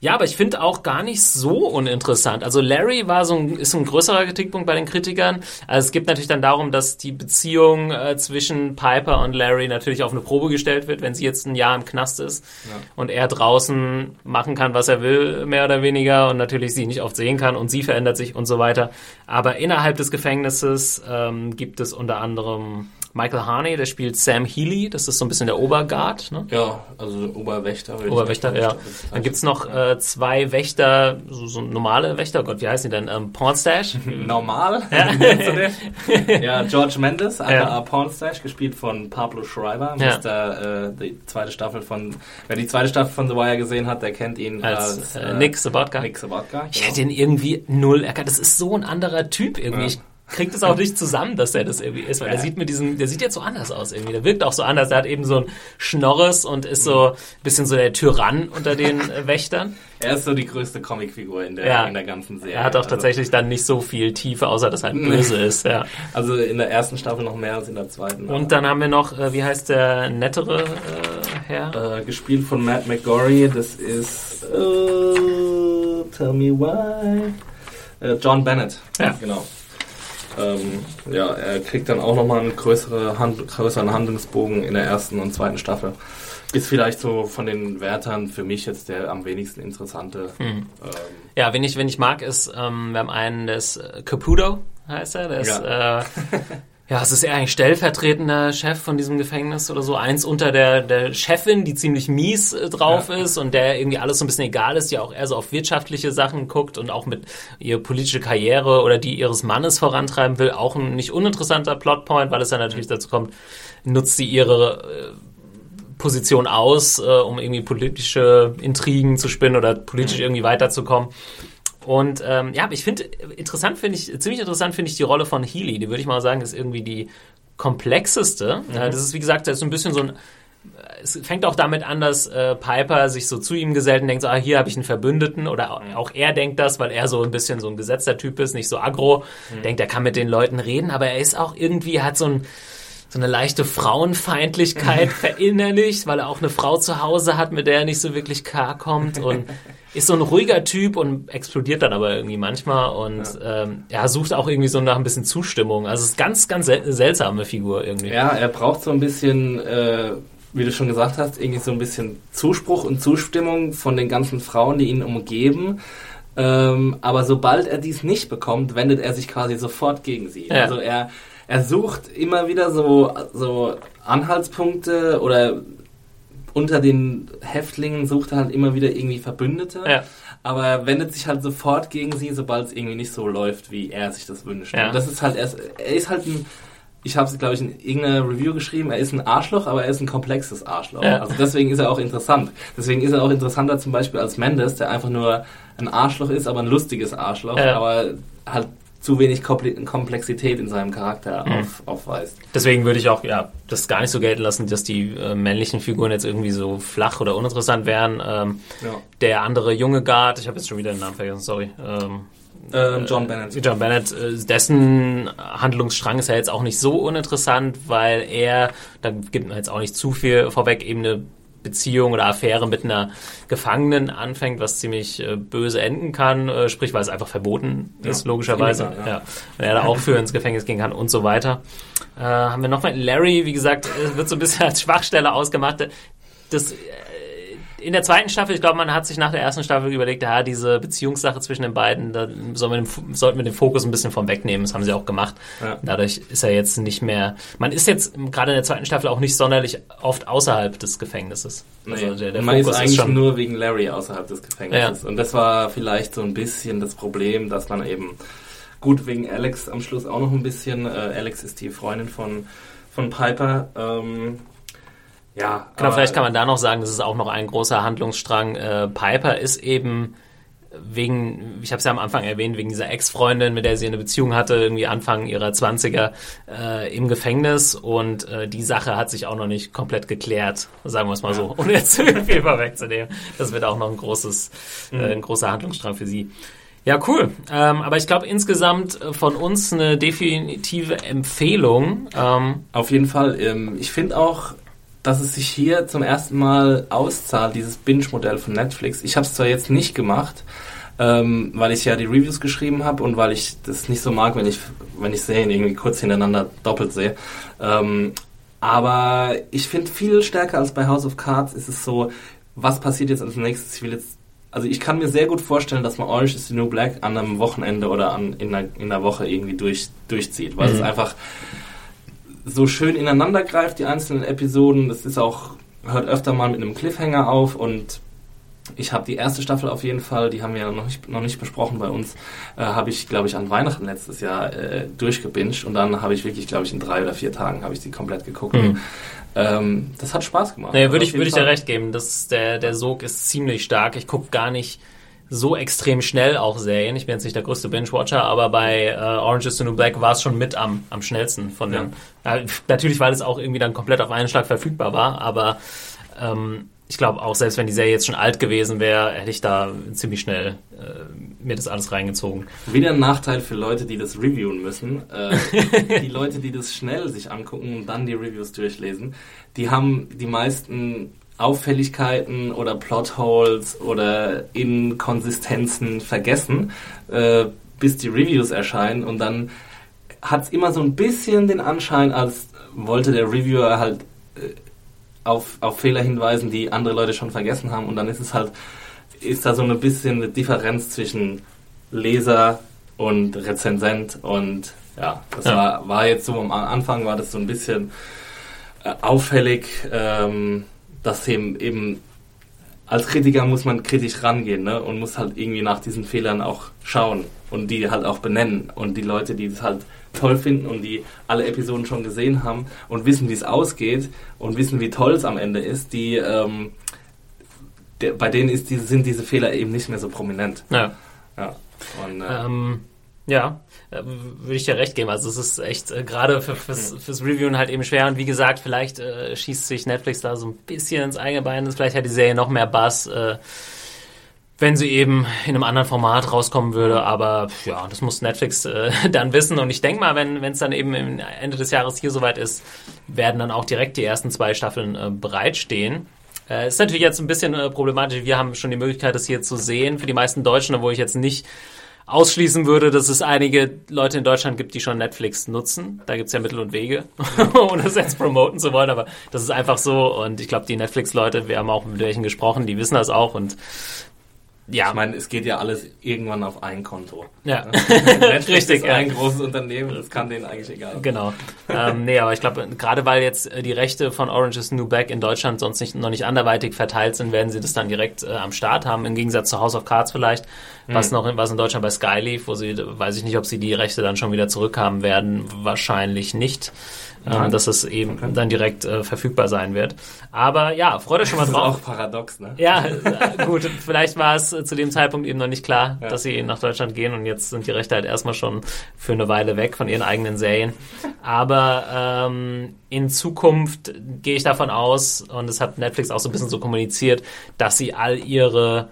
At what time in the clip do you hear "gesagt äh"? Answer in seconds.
233.52-234.16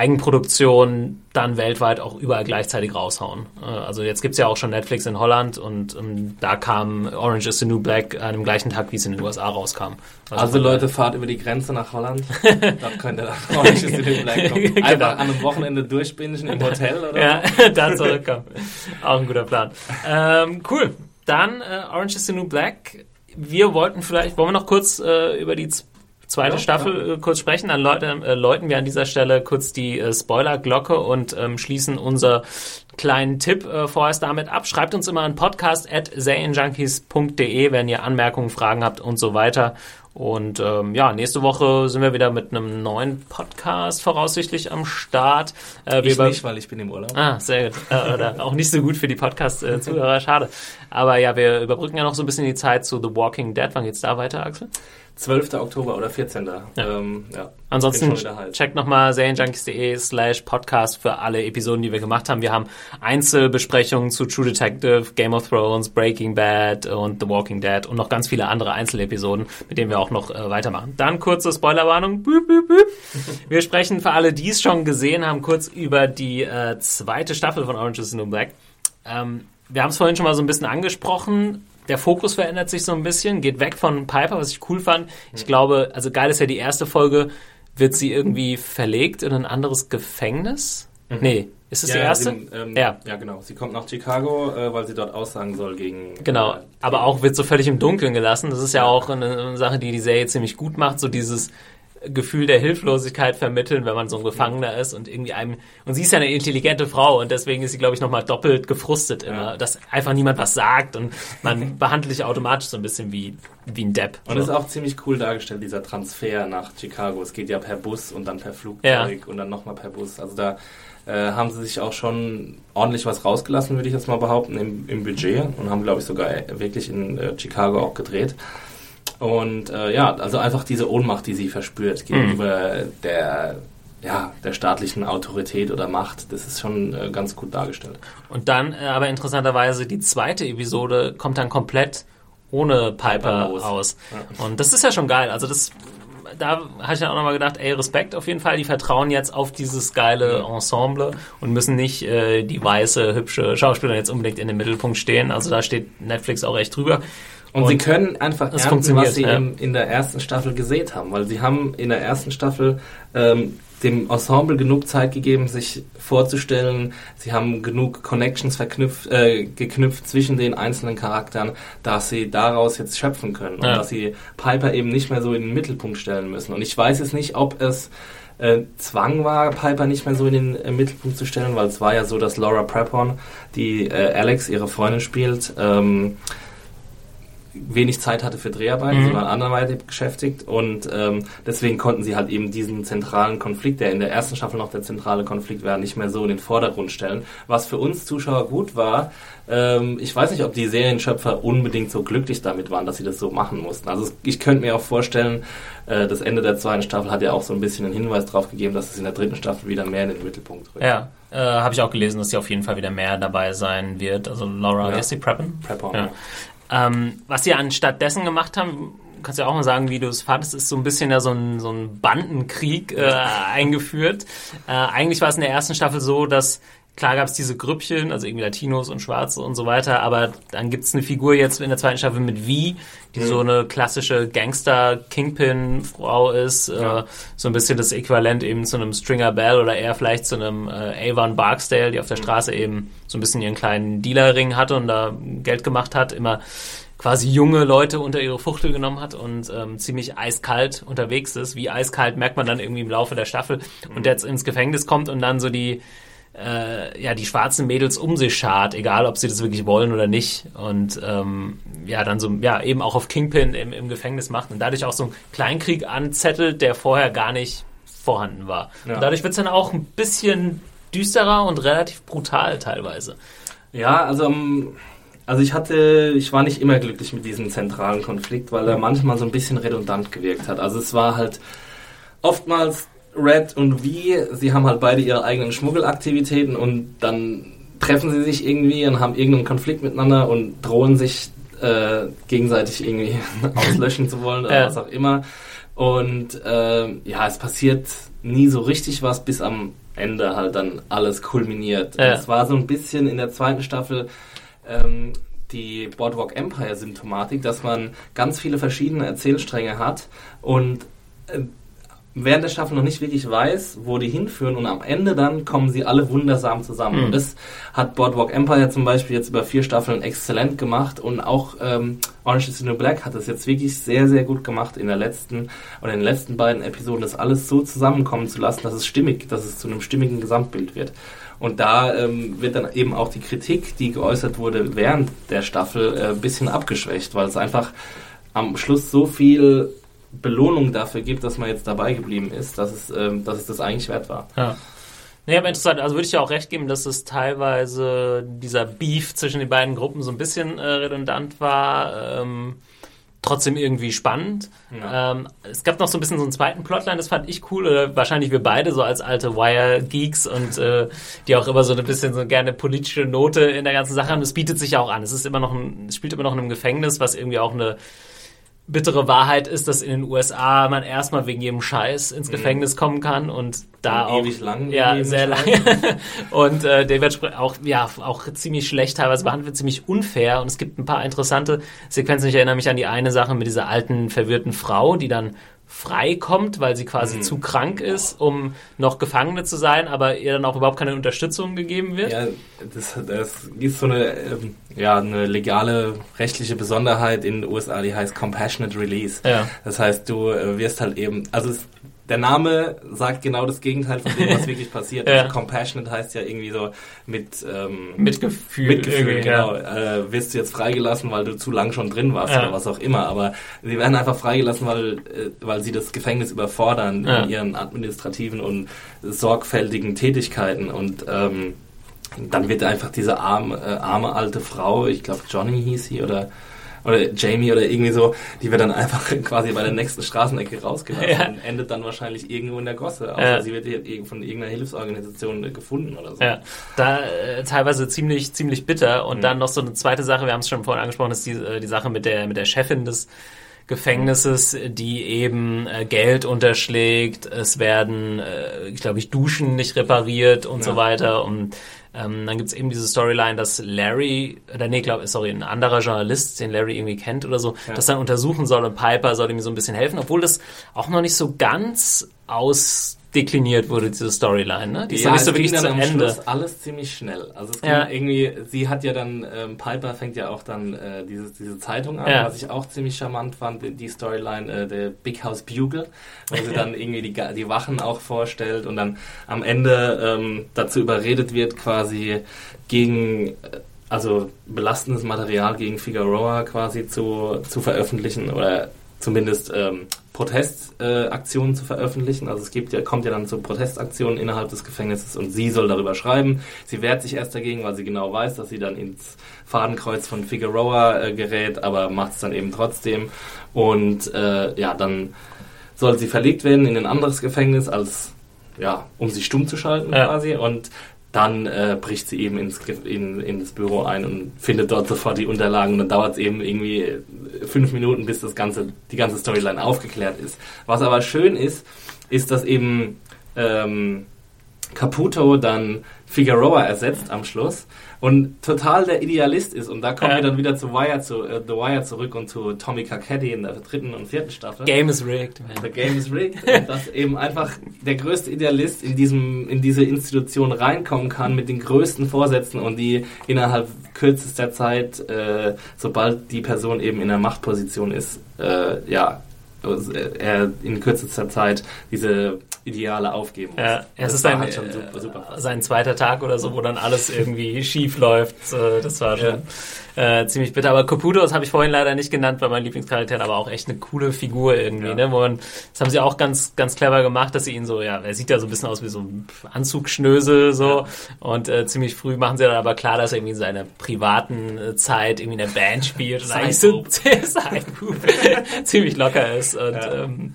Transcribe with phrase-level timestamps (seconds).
[0.00, 3.44] Eigenproduktion dann weltweit auch überall gleichzeitig raushauen.
[3.60, 6.56] Äh, also jetzt gibt es ja auch schon Netflix in Holland und, und, ähm, da
[6.56, 9.46] kam Orange is the New Black an dem gleichen Tag, wie es in den USA
[9.48, 9.96] rauskam.
[10.30, 12.22] Also, also Leute, fahrt über die Grenze nach Holland.
[12.42, 14.62] Dort könnt ihr dann Orange is the New Black kommen.
[14.62, 14.86] Genau.
[14.86, 15.06] Einfach genau.
[15.06, 17.42] an einem Wochenende durchbingen im Hotel oder Ja,
[17.74, 18.44] dann zurückkommen.
[19.04, 19.70] auch ein guter Plan.
[20.08, 20.94] Ähm, cool.
[21.26, 23.04] Dann äh, Orange is the New Black.
[23.36, 25.68] Wir wollten vielleicht, wollen wir noch kurz äh, über die
[26.30, 27.14] zweite ja, Staffel ja.
[27.14, 27.68] Äh, kurz sprechen.
[27.68, 31.98] Dann läuten, äh, läuten wir an dieser Stelle kurz die äh, Spoiler-Glocke und ähm, schließen
[31.98, 32.42] unser
[32.96, 34.66] kleinen Tipp äh, vorerst damit ab.
[34.66, 39.74] Schreibt uns immer an podcast at wenn ihr Anmerkungen, Fragen habt und so weiter.
[40.12, 45.54] Und ähm, ja, nächste Woche sind wir wieder mit einem neuen Podcast voraussichtlich am Start.
[45.84, 47.16] Äh, ich nicht, weil ich bin im Urlaub.
[47.16, 47.78] Ah, sehr gut.
[47.90, 50.48] Äh, oder auch nicht so gut für die Podcast-Zuhörer, schade.
[50.90, 53.70] Aber ja, wir überbrücken ja noch so ein bisschen die Zeit zu The Walking Dead.
[53.72, 54.68] Wann geht's da weiter, Axel?
[55.20, 55.52] 12.
[55.52, 56.46] Oktober oder 14.
[56.46, 56.62] Ja.
[56.78, 57.52] Ähm, ja.
[57.68, 58.14] Ansonsten
[58.52, 62.40] checkt nochmal serienjunkies.de slash podcast für alle Episoden, die wir gemacht haben.
[62.40, 62.64] Wir haben
[63.02, 68.08] Einzelbesprechungen zu True Detective, Game of Thrones, Breaking Bad und The Walking Dead und noch
[68.08, 70.94] ganz viele andere Einzelepisoden, mit denen wir auch noch äh, weitermachen.
[70.96, 72.26] Dann kurze Spoilerwarnung.
[73.50, 77.66] Wir sprechen für alle, die es schon gesehen haben, kurz über die äh, zweite Staffel
[77.66, 78.54] von Orange is the New Black.
[79.04, 82.84] Ähm, wir haben es vorhin schon mal so ein bisschen angesprochen der Fokus verändert sich
[82.84, 85.10] so ein bisschen, geht weg von Piper, was ich cool fand.
[85.34, 87.28] Ich glaube, also geil ist ja die erste Folge,
[87.76, 90.88] wird sie irgendwie verlegt in ein anderes Gefängnis?
[91.08, 91.18] Mhm.
[91.20, 92.30] Nee, ist es ja, die erste?
[92.30, 92.98] Sie, ähm, ja.
[93.04, 93.40] ja, genau.
[93.40, 96.14] Sie kommt nach Chicago, äh, weil sie dort aussagen soll gegen.
[96.22, 98.50] Genau, äh, aber auch wird so völlig im Dunkeln gelassen.
[98.50, 101.00] Das ist ja auch eine, eine Sache, die die Serie ziemlich gut macht.
[101.00, 101.50] So dieses,
[102.02, 106.02] Gefühl der Hilflosigkeit vermitteln, wenn man so ein Gefangener ist und irgendwie einem und sie
[106.02, 109.52] ist ja eine intelligente Frau und deswegen ist sie glaube ich nochmal doppelt gefrustet immer,
[109.52, 109.56] ja.
[109.56, 113.36] dass einfach niemand was sagt und man behandelt sich automatisch so ein bisschen wie
[113.66, 114.18] wie ein Depp.
[114.26, 114.42] Und so.
[114.42, 117.22] ist auch ziemlich cool dargestellt dieser Transfer nach Chicago.
[117.22, 118.82] Es geht ja per Bus und dann per Flugzeug
[119.20, 119.26] ja.
[119.26, 120.18] und dann nochmal per Bus.
[120.18, 120.56] Also da
[121.06, 124.88] äh, haben sie sich auch schon ordentlich was rausgelassen, würde ich jetzt mal behaupten, im,
[124.88, 128.34] im Budget und haben glaube ich sogar wirklich in äh, Chicago auch gedreht.
[129.20, 132.92] Und äh, ja, also einfach diese Ohnmacht, die sie verspürt gegenüber mhm.
[133.02, 133.56] der
[134.02, 137.98] ja, der staatlichen Autorität oder Macht, das ist schon äh, ganz gut dargestellt.
[138.30, 142.06] Und dann äh, aber interessanterweise die zweite Episode kommt dann komplett
[142.50, 143.96] ohne Piper aus.
[144.10, 144.44] Ja.
[144.44, 145.30] Und das ist ja schon geil.
[145.30, 145.70] Also das
[146.38, 149.34] da hatte ich dann auch nochmal gedacht, ey, Respekt auf jeden Fall, die vertrauen jetzt
[149.34, 154.48] auf dieses geile Ensemble und müssen nicht äh, die weiße, hübsche Schauspielerin jetzt unbedingt in
[154.48, 155.30] den Mittelpunkt stehen.
[155.30, 157.00] Also da steht Netflix auch echt drüber.
[157.52, 159.36] Und, und, sie können einfach ernten, was sie ja.
[159.36, 162.78] in, in, der ersten Staffel gesehen haben, weil sie haben in der ersten Staffel
[163.14, 166.92] ähm, dem Ensemble genug Zeit gegeben, sich vorzustellen.
[167.16, 172.98] Sie haben genug Connections verknüpft, äh, geknüpft zwischen den einzelnen Charakteren, dass sie daraus jetzt
[172.98, 173.70] schöpfen können ja.
[173.70, 176.52] und dass sie Piper eben nicht mehr so in den Mittelpunkt stellen müssen.
[176.52, 177.90] Und ich weiß jetzt nicht, ob es
[178.38, 181.80] äh, Zwang war, Piper nicht mehr so in den äh, Mittelpunkt zu stellen, weil es
[181.80, 183.18] war ja so, dass Laura Prepon,
[183.54, 186.16] die äh, Alex, ihre Freundin spielt, ähm,
[187.54, 189.04] wenig Zeit hatte für Dreharbeiten, mhm.
[189.06, 194.00] sondern anderweitig beschäftigt und ähm, deswegen konnten sie halt eben diesen zentralen Konflikt, der in
[194.00, 197.24] der ersten Staffel noch der zentrale Konflikt war, nicht mehr so in den Vordergrund stellen.
[197.46, 199.12] Was für uns Zuschauer gut war,
[199.48, 203.18] ähm, ich weiß nicht, ob die Serienschöpfer unbedingt so glücklich damit waren, dass sie das
[203.18, 203.88] so machen mussten.
[203.88, 205.42] Also ich könnte mir auch vorstellen,
[205.86, 208.50] äh, das Ende der zweiten Staffel hat ja auch so ein bisschen einen Hinweis darauf
[208.50, 210.84] gegeben, dass es in der dritten Staffel wieder mehr in den Mittelpunkt rückt.
[210.84, 213.98] Ja, äh, habe ich auch gelesen, dass sie auf jeden Fall wieder mehr dabei sein
[213.98, 214.28] wird.
[214.28, 214.98] Also Laura, ja.
[214.98, 215.58] ist die Preppen?
[215.60, 216.08] Prepper, ja.
[216.70, 220.08] Ähm, was sie anstatt dessen gemacht haben, kannst du ja auch mal sagen, wie du
[220.08, 223.12] es fandest, ist so ein bisschen ja so ein, so ein Bandenkrieg äh,
[223.52, 224.24] eingeführt.
[224.66, 226.60] Äh, eigentlich war es in der ersten Staffel so, dass
[227.00, 230.68] klar gab es diese Grüppchen, also irgendwie Latinos und Schwarze und so weiter, aber dann
[230.68, 232.76] gibt es eine Figur jetzt in der zweiten Staffel mit Vi,
[233.14, 233.24] die mhm.
[233.24, 236.98] so eine klassische Gangster-Kingpin-Frau ist, äh, ja.
[236.98, 237.04] äh,
[237.36, 240.68] so ein bisschen das Äquivalent eben zu einem Stringer Bell oder eher vielleicht zu einem
[240.68, 242.22] äh, Avon Barksdale, die auf der mhm.
[242.22, 246.40] Straße eben so ein bisschen ihren kleinen Dealer-Ring hatte und da Geld gemacht hat, immer
[246.98, 251.56] quasi junge Leute unter ihre Fuchtel genommen hat und ähm, ziemlich eiskalt unterwegs ist.
[251.56, 253.96] Wie eiskalt merkt man dann irgendwie im Laufe der Staffel mhm.
[253.96, 255.80] und jetzt ins Gefängnis kommt und dann so die
[256.34, 260.06] äh, ja die schwarzen Mädels um sich schart, egal ob sie das wirklich wollen oder
[260.06, 260.44] nicht.
[260.54, 264.58] Und ähm, ja, dann so, ja, eben auch auf Kingpin im, im Gefängnis macht und
[264.58, 268.70] dadurch auch so einen Kleinkrieg anzettelt, der vorher gar nicht vorhanden war.
[268.86, 268.94] Ja.
[268.94, 270.60] Und dadurch wird es dann auch ein bisschen
[270.94, 273.16] düsterer und relativ brutal teilweise.
[273.72, 274.76] Ja, also ähm,
[275.26, 279.16] also ich hatte, ich war nicht immer glücklich mit diesem zentralen Konflikt, weil er manchmal
[279.16, 280.58] so ein bisschen redundant gewirkt hat.
[280.58, 281.38] Also es war halt
[282.20, 282.88] oftmals
[283.22, 283.84] Red und V,
[284.32, 289.14] sie haben halt beide ihre eigenen Schmuggelaktivitäten und dann treffen sie sich irgendwie und haben
[289.14, 293.16] irgendeinen Konflikt miteinander und drohen sich äh, gegenseitig irgendwie
[293.54, 294.66] auslöschen zu wollen oder ja.
[294.66, 295.22] was auch immer.
[295.74, 297.86] Und äh, ja, es passiert
[298.22, 301.96] nie so richtig was, bis am Ende halt dann alles kulminiert.
[301.96, 302.12] Ja.
[302.12, 304.08] Es war so ein bisschen in der zweiten Staffel
[304.68, 305.12] ähm,
[305.52, 310.08] die Boardwalk Empire Symptomatik, dass man ganz viele verschiedene Erzählstränge hat
[310.42, 310.80] und
[311.26, 311.40] äh,
[312.14, 315.70] während der Staffel noch nicht wirklich weiß, wo die hinführen und am Ende dann kommen
[315.70, 316.98] sie alle wundersam zusammen.
[316.98, 317.04] Mhm.
[317.06, 317.36] Und das
[317.72, 322.48] hat Boardwalk Empire zum Beispiel jetzt über vier Staffeln exzellent gemacht und auch ähm, Orange
[322.48, 325.48] is the New Black hat es jetzt wirklich sehr, sehr gut gemacht in der letzten
[325.80, 329.28] oder in den letzten beiden Episoden, das alles so zusammenkommen zu lassen, dass es stimmig,
[329.28, 330.92] dass es zu einem stimmigen Gesamtbild wird.
[331.38, 335.96] Und da ähm, wird dann eben auch die Kritik, die geäußert wurde während der Staffel,
[335.96, 337.72] äh, ein bisschen abgeschwächt, weil es einfach
[338.34, 339.70] am Schluss so viel
[340.12, 343.60] Belohnung dafür gibt, dass man jetzt dabei geblieben ist, dass es, ähm, dass es das
[343.60, 344.28] eigentlich wert war.
[344.36, 344.56] Ja.
[345.26, 345.80] Nee, aber interessant.
[345.80, 349.76] Also würde ich ja auch recht geben, dass es teilweise dieser Beef zwischen den beiden
[349.76, 352.20] Gruppen so ein bisschen äh, redundant war.
[352.20, 352.56] Ähm,
[353.22, 354.50] trotzdem irgendwie spannend.
[354.70, 355.12] Ja.
[355.12, 357.66] Ähm, es gab noch so ein bisschen so einen zweiten Plotline, das fand ich cool.
[357.66, 360.88] Oder wahrscheinlich wir beide so als alte Wire-Geeks und äh,
[361.28, 364.20] die auch immer so ein bisschen so gerne politische Note in der ganzen Sache haben.
[364.20, 365.02] Das bietet sich ja auch an.
[365.02, 367.52] Es ist immer noch ein, es spielt immer noch in einem Gefängnis, was irgendwie auch
[367.52, 367.76] eine
[368.70, 372.32] bittere Wahrheit ist, dass in den USA man erstmal wegen jedem Scheiß ins mhm.
[372.32, 375.60] Gefängnis kommen kann und da und auch ewig lang ja sehr lange
[376.30, 380.40] und äh, der wird auch ja auch ziemlich schlecht teilweise behandelt ziemlich unfair.
[380.40, 382.28] Und es gibt ein paar interessante Sequenzen.
[382.28, 385.36] Ich erinnere mich an die eine Sache mit dieser alten verwirrten Frau die dann
[385.70, 387.22] frei kommt, weil sie quasi mhm.
[387.22, 391.54] zu krank ist, um noch Gefangene zu sein, aber ihr dann auch überhaupt keine Unterstützung
[391.54, 392.12] gegeben wird?
[392.12, 392.26] Ja,
[392.74, 397.94] das, das ist so eine, ähm, ja, eine legale rechtliche Besonderheit in den USA, die
[397.94, 399.20] heißt Compassionate Release.
[399.24, 399.48] Ja.
[399.64, 401.60] Das heißt, du äh, wirst halt eben, also es,
[402.10, 405.08] der Name sagt genau das Gegenteil von dem, was wirklich passiert.
[405.08, 405.22] ja.
[405.22, 406.70] Also compassionate heißt ja irgendwie so
[407.06, 408.66] mit ähm, Mitgefühl.
[408.66, 409.54] Mitgefühl, genau.
[409.54, 409.96] Ja.
[409.96, 412.42] Äh, wirst du jetzt freigelassen, weil du zu lang schon drin warst ja.
[412.42, 413.06] oder was auch immer.
[413.06, 413.32] Aber
[413.62, 418.68] sie werden einfach freigelassen, weil, äh, weil sie das Gefängnis überfordern in ihren administrativen und
[419.02, 421.54] sorgfältigen Tätigkeiten und ähm,
[422.18, 426.28] dann wird einfach diese arme, äh, arme alte Frau, ich glaube Johnny hieß sie oder
[426.84, 431.10] oder Jamie oder irgendwie so, die wird dann einfach quasi bei der nächsten Straßenecke rausgelassen
[431.10, 431.28] ja.
[431.28, 433.14] und endet dann wahrscheinlich irgendwo in der Gosse.
[433.14, 433.42] Außer ja.
[433.42, 433.66] sie wird
[434.06, 436.22] von irgendeiner Hilfsorganisation gefunden oder so.
[436.22, 436.40] Ja,
[436.76, 439.06] da äh, teilweise ziemlich, ziemlich bitter.
[439.06, 439.22] Und mhm.
[439.22, 441.60] dann noch so eine zweite Sache, wir haben es schon vorhin angesprochen, ist die, äh,
[441.60, 443.08] die Sache mit der, mit der Chefin des
[443.70, 447.26] Gefängnisses, die eben äh, Geld unterschlägt.
[447.26, 450.64] Es werden, äh, ich glaube ich, Duschen nicht repariert und ja.
[450.64, 451.24] so weiter.
[451.24, 451.54] Und
[451.92, 456.38] ähm, dann gibt's eben diese Storyline, dass Larry, oder nee, glaube sorry, ein anderer Journalist,
[456.38, 457.74] den Larry irgendwie kennt oder so, ja.
[457.74, 460.40] das dann untersuchen soll und Piper soll ihm so ein bisschen helfen, obwohl das
[460.74, 464.86] auch noch nicht so ganz aus dekliniert wurde, diese Storyline, ne?
[464.88, 466.04] Die ist ja, ja nicht so wirklich dann zu am Ende.
[466.10, 467.30] Schluss alles ziemlich schnell.
[467.34, 467.88] Also es ging Ja.
[467.88, 471.98] irgendwie, sie hat ja dann, ähm, Piper fängt ja auch dann äh, diese, diese Zeitung
[471.98, 472.24] an, Ja.
[472.26, 475.88] was ich auch ziemlich charmant fand, die- Storyline, äh, der Big House Bugle,
[476.30, 478.96] wo sie dann irgendwie die, die Wachen auch vorstellt und dann
[479.26, 482.20] am Ende ähm, dazu überredet wird, quasi
[482.68, 483.34] gegen, äh,
[483.88, 491.64] also belastendes Material gegen Figueroa quasi zu, zu veröffentlichen oder zumindest ähm, Protestaktionen äh, zu
[491.64, 492.28] veröffentlichen.
[492.28, 495.66] Also es gibt ja, kommt ja dann zu Protestaktionen innerhalb des Gefängnisses und sie soll
[495.68, 496.42] darüber schreiben.
[496.66, 500.24] Sie wehrt sich erst dagegen, weil sie genau weiß, dass sie dann ins Fadenkreuz von
[500.24, 503.10] Figueroa äh, gerät, aber macht es dann eben trotzdem.
[503.54, 505.14] Und äh, ja, dann
[505.74, 508.12] soll sie verlegt werden in ein anderes Gefängnis, als
[508.58, 510.06] ja, um sie stumm zu schalten Ja.
[510.06, 510.34] quasi.
[510.34, 510.70] Und
[511.12, 515.18] dann äh, bricht sie eben ins, in, in das Büro ein und findet dort sofort
[515.18, 515.72] die Unterlagen.
[515.72, 517.02] Und dann dauert es eben irgendwie äh,
[517.46, 520.38] fünf Minuten, bis das ganze, die ganze Storyline aufgeklärt ist.
[520.66, 521.66] Was aber schön ist,
[522.10, 523.00] ist, dass eben
[523.34, 524.06] ähm,
[524.74, 527.66] Caputo dann Figueroa ersetzt am Schluss
[528.00, 529.68] und total der Idealist ist.
[529.68, 530.16] Und da kommen Ja.
[530.16, 533.44] wir dann wieder zu Wire, zu äh, The Wire zurück und zu Tommy Carcetti in
[533.44, 534.66] der dritten und vierten Staffel.
[534.66, 535.62] Game is rigged, man.
[535.62, 536.42] The Game is rigged.
[536.42, 537.52] und dass eben einfach
[537.86, 542.76] der größte Idealist in, diesem, in diese Institution reinkommen kann mit den größten Vorsätzen und
[542.76, 549.22] die innerhalb kürzester Zeit, äh, sobald die Person eben in der Machtposition ist, äh, ja,
[549.62, 552.38] also, äh, er in kürzester Zeit diese
[552.70, 553.62] Ideale aufgeben muss.
[553.64, 556.60] Ja, es ist ein, halt schon äh, super, super sein zweiter Tag oder so, wo
[556.60, 558.34] dann alles irgendwie schief läuft.
[558.52, 559.42] Äh, Das war schon
[559.96, 560.70] äh, ziemlich bitter.
[560.70, 563.68] Aber Caputo, das habe ich vorhin leider nicht genannt, weil mein Lieblingscharakter, aber auch echt
[563.68, 564.88] eine coole Figur irgendwie.
[564.88, 564.94] Ja.
[564.94, 565.10] Ne?
[565.12, 565.38] Wo man,
[565.72, 568.30] das haben sie auch ganz, ganz clever gemacht, dass sie ihn so, ja, er sieht
[568.30, 570.80] ja so ein bisschen aus wie so ein Anzugschnösel so.
[570.80, 570.84] Ja.
[571.18, 574.58] Und äh, ziemlich früh machen sie dann aber klar, dass er irgendwie in seiner privaten
[574.58, 576.84] äh, Zeit irgendwie in der Band spielt und eigentlich so
[578.64, 579.54] ziemlich locker ist.
[579.56, 580.04] Und Ja.
[580.04, 580.34] ähm,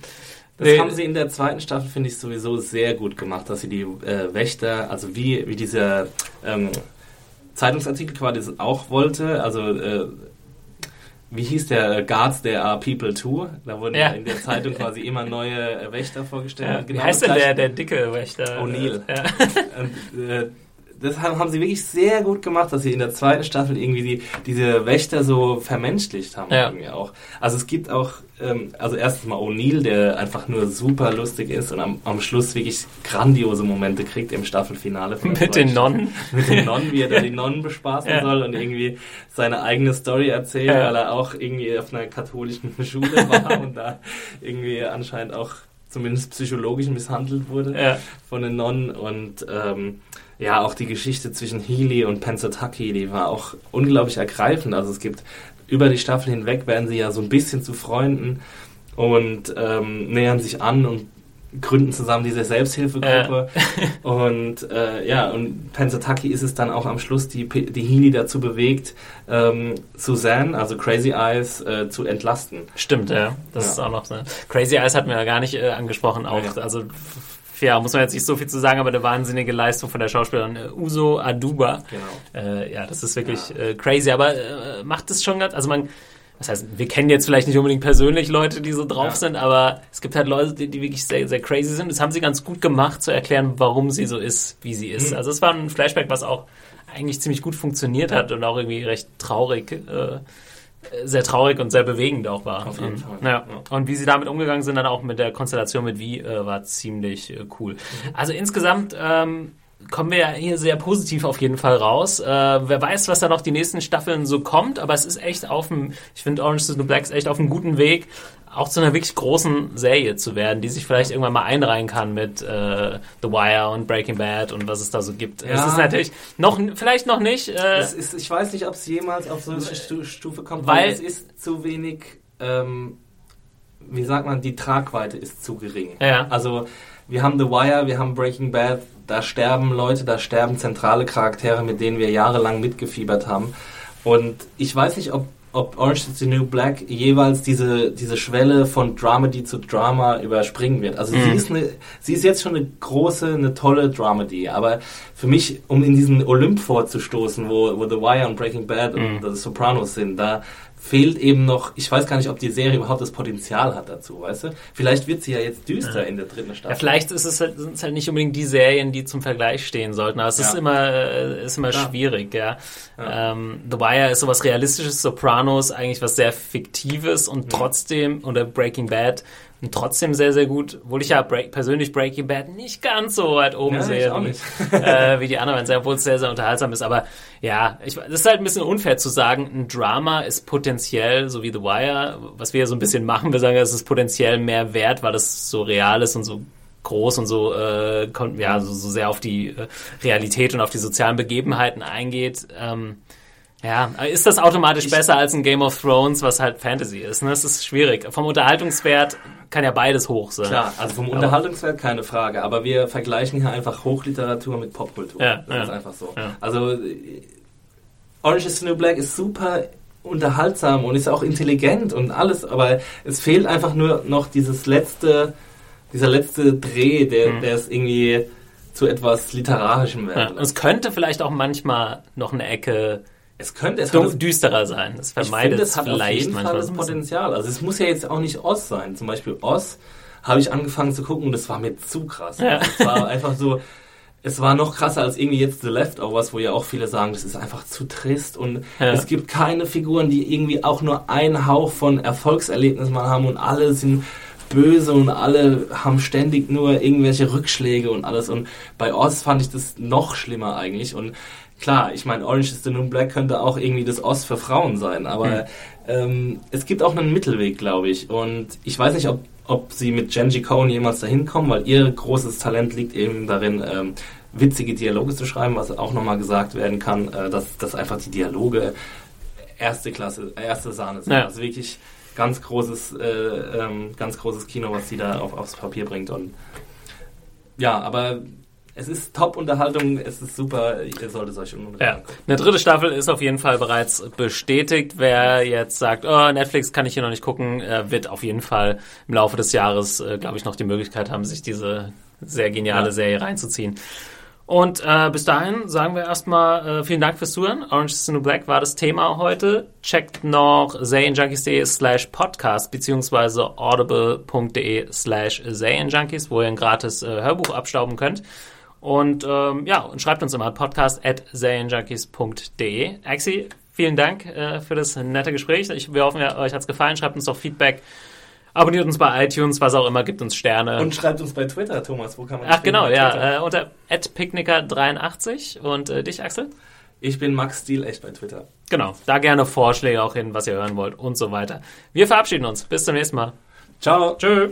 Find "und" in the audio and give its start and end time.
16.80-16.88, 19.82-20.30, 31.72-31.80, 38.44-38.54, 43.62-43.76, 48.92-49.46, 52.06-52.20, 58.96-59.54, 60.86-61.08, 64.04-64.70, 65.32-65.72, 98.32-98.44, 101.60-101.72, 103.70-103.88, 123.70-123.86, 124.54-124.68, 144.04-144.36, 158.28-158.36, 158.96-159.22, 177.34-177.52, 179.66-179.74, 196.16-196.26, 197.18-197.26, 200.54-200.62, 220.86-220.96, 221.94-222.12, 230.32-230.40, 241.28-241.32, 248.38-248.64, 253.28-253.38, 254.94-255.10, 257.92-258.06, 258.30-258.48, 260.96-261.14, 268.10-268.60, 286.10-286.34, 304.46-304.84, 318.86-319.26, 319.80-320.00, 330.80-330.94, 335.62-335.90, 340.94-341.18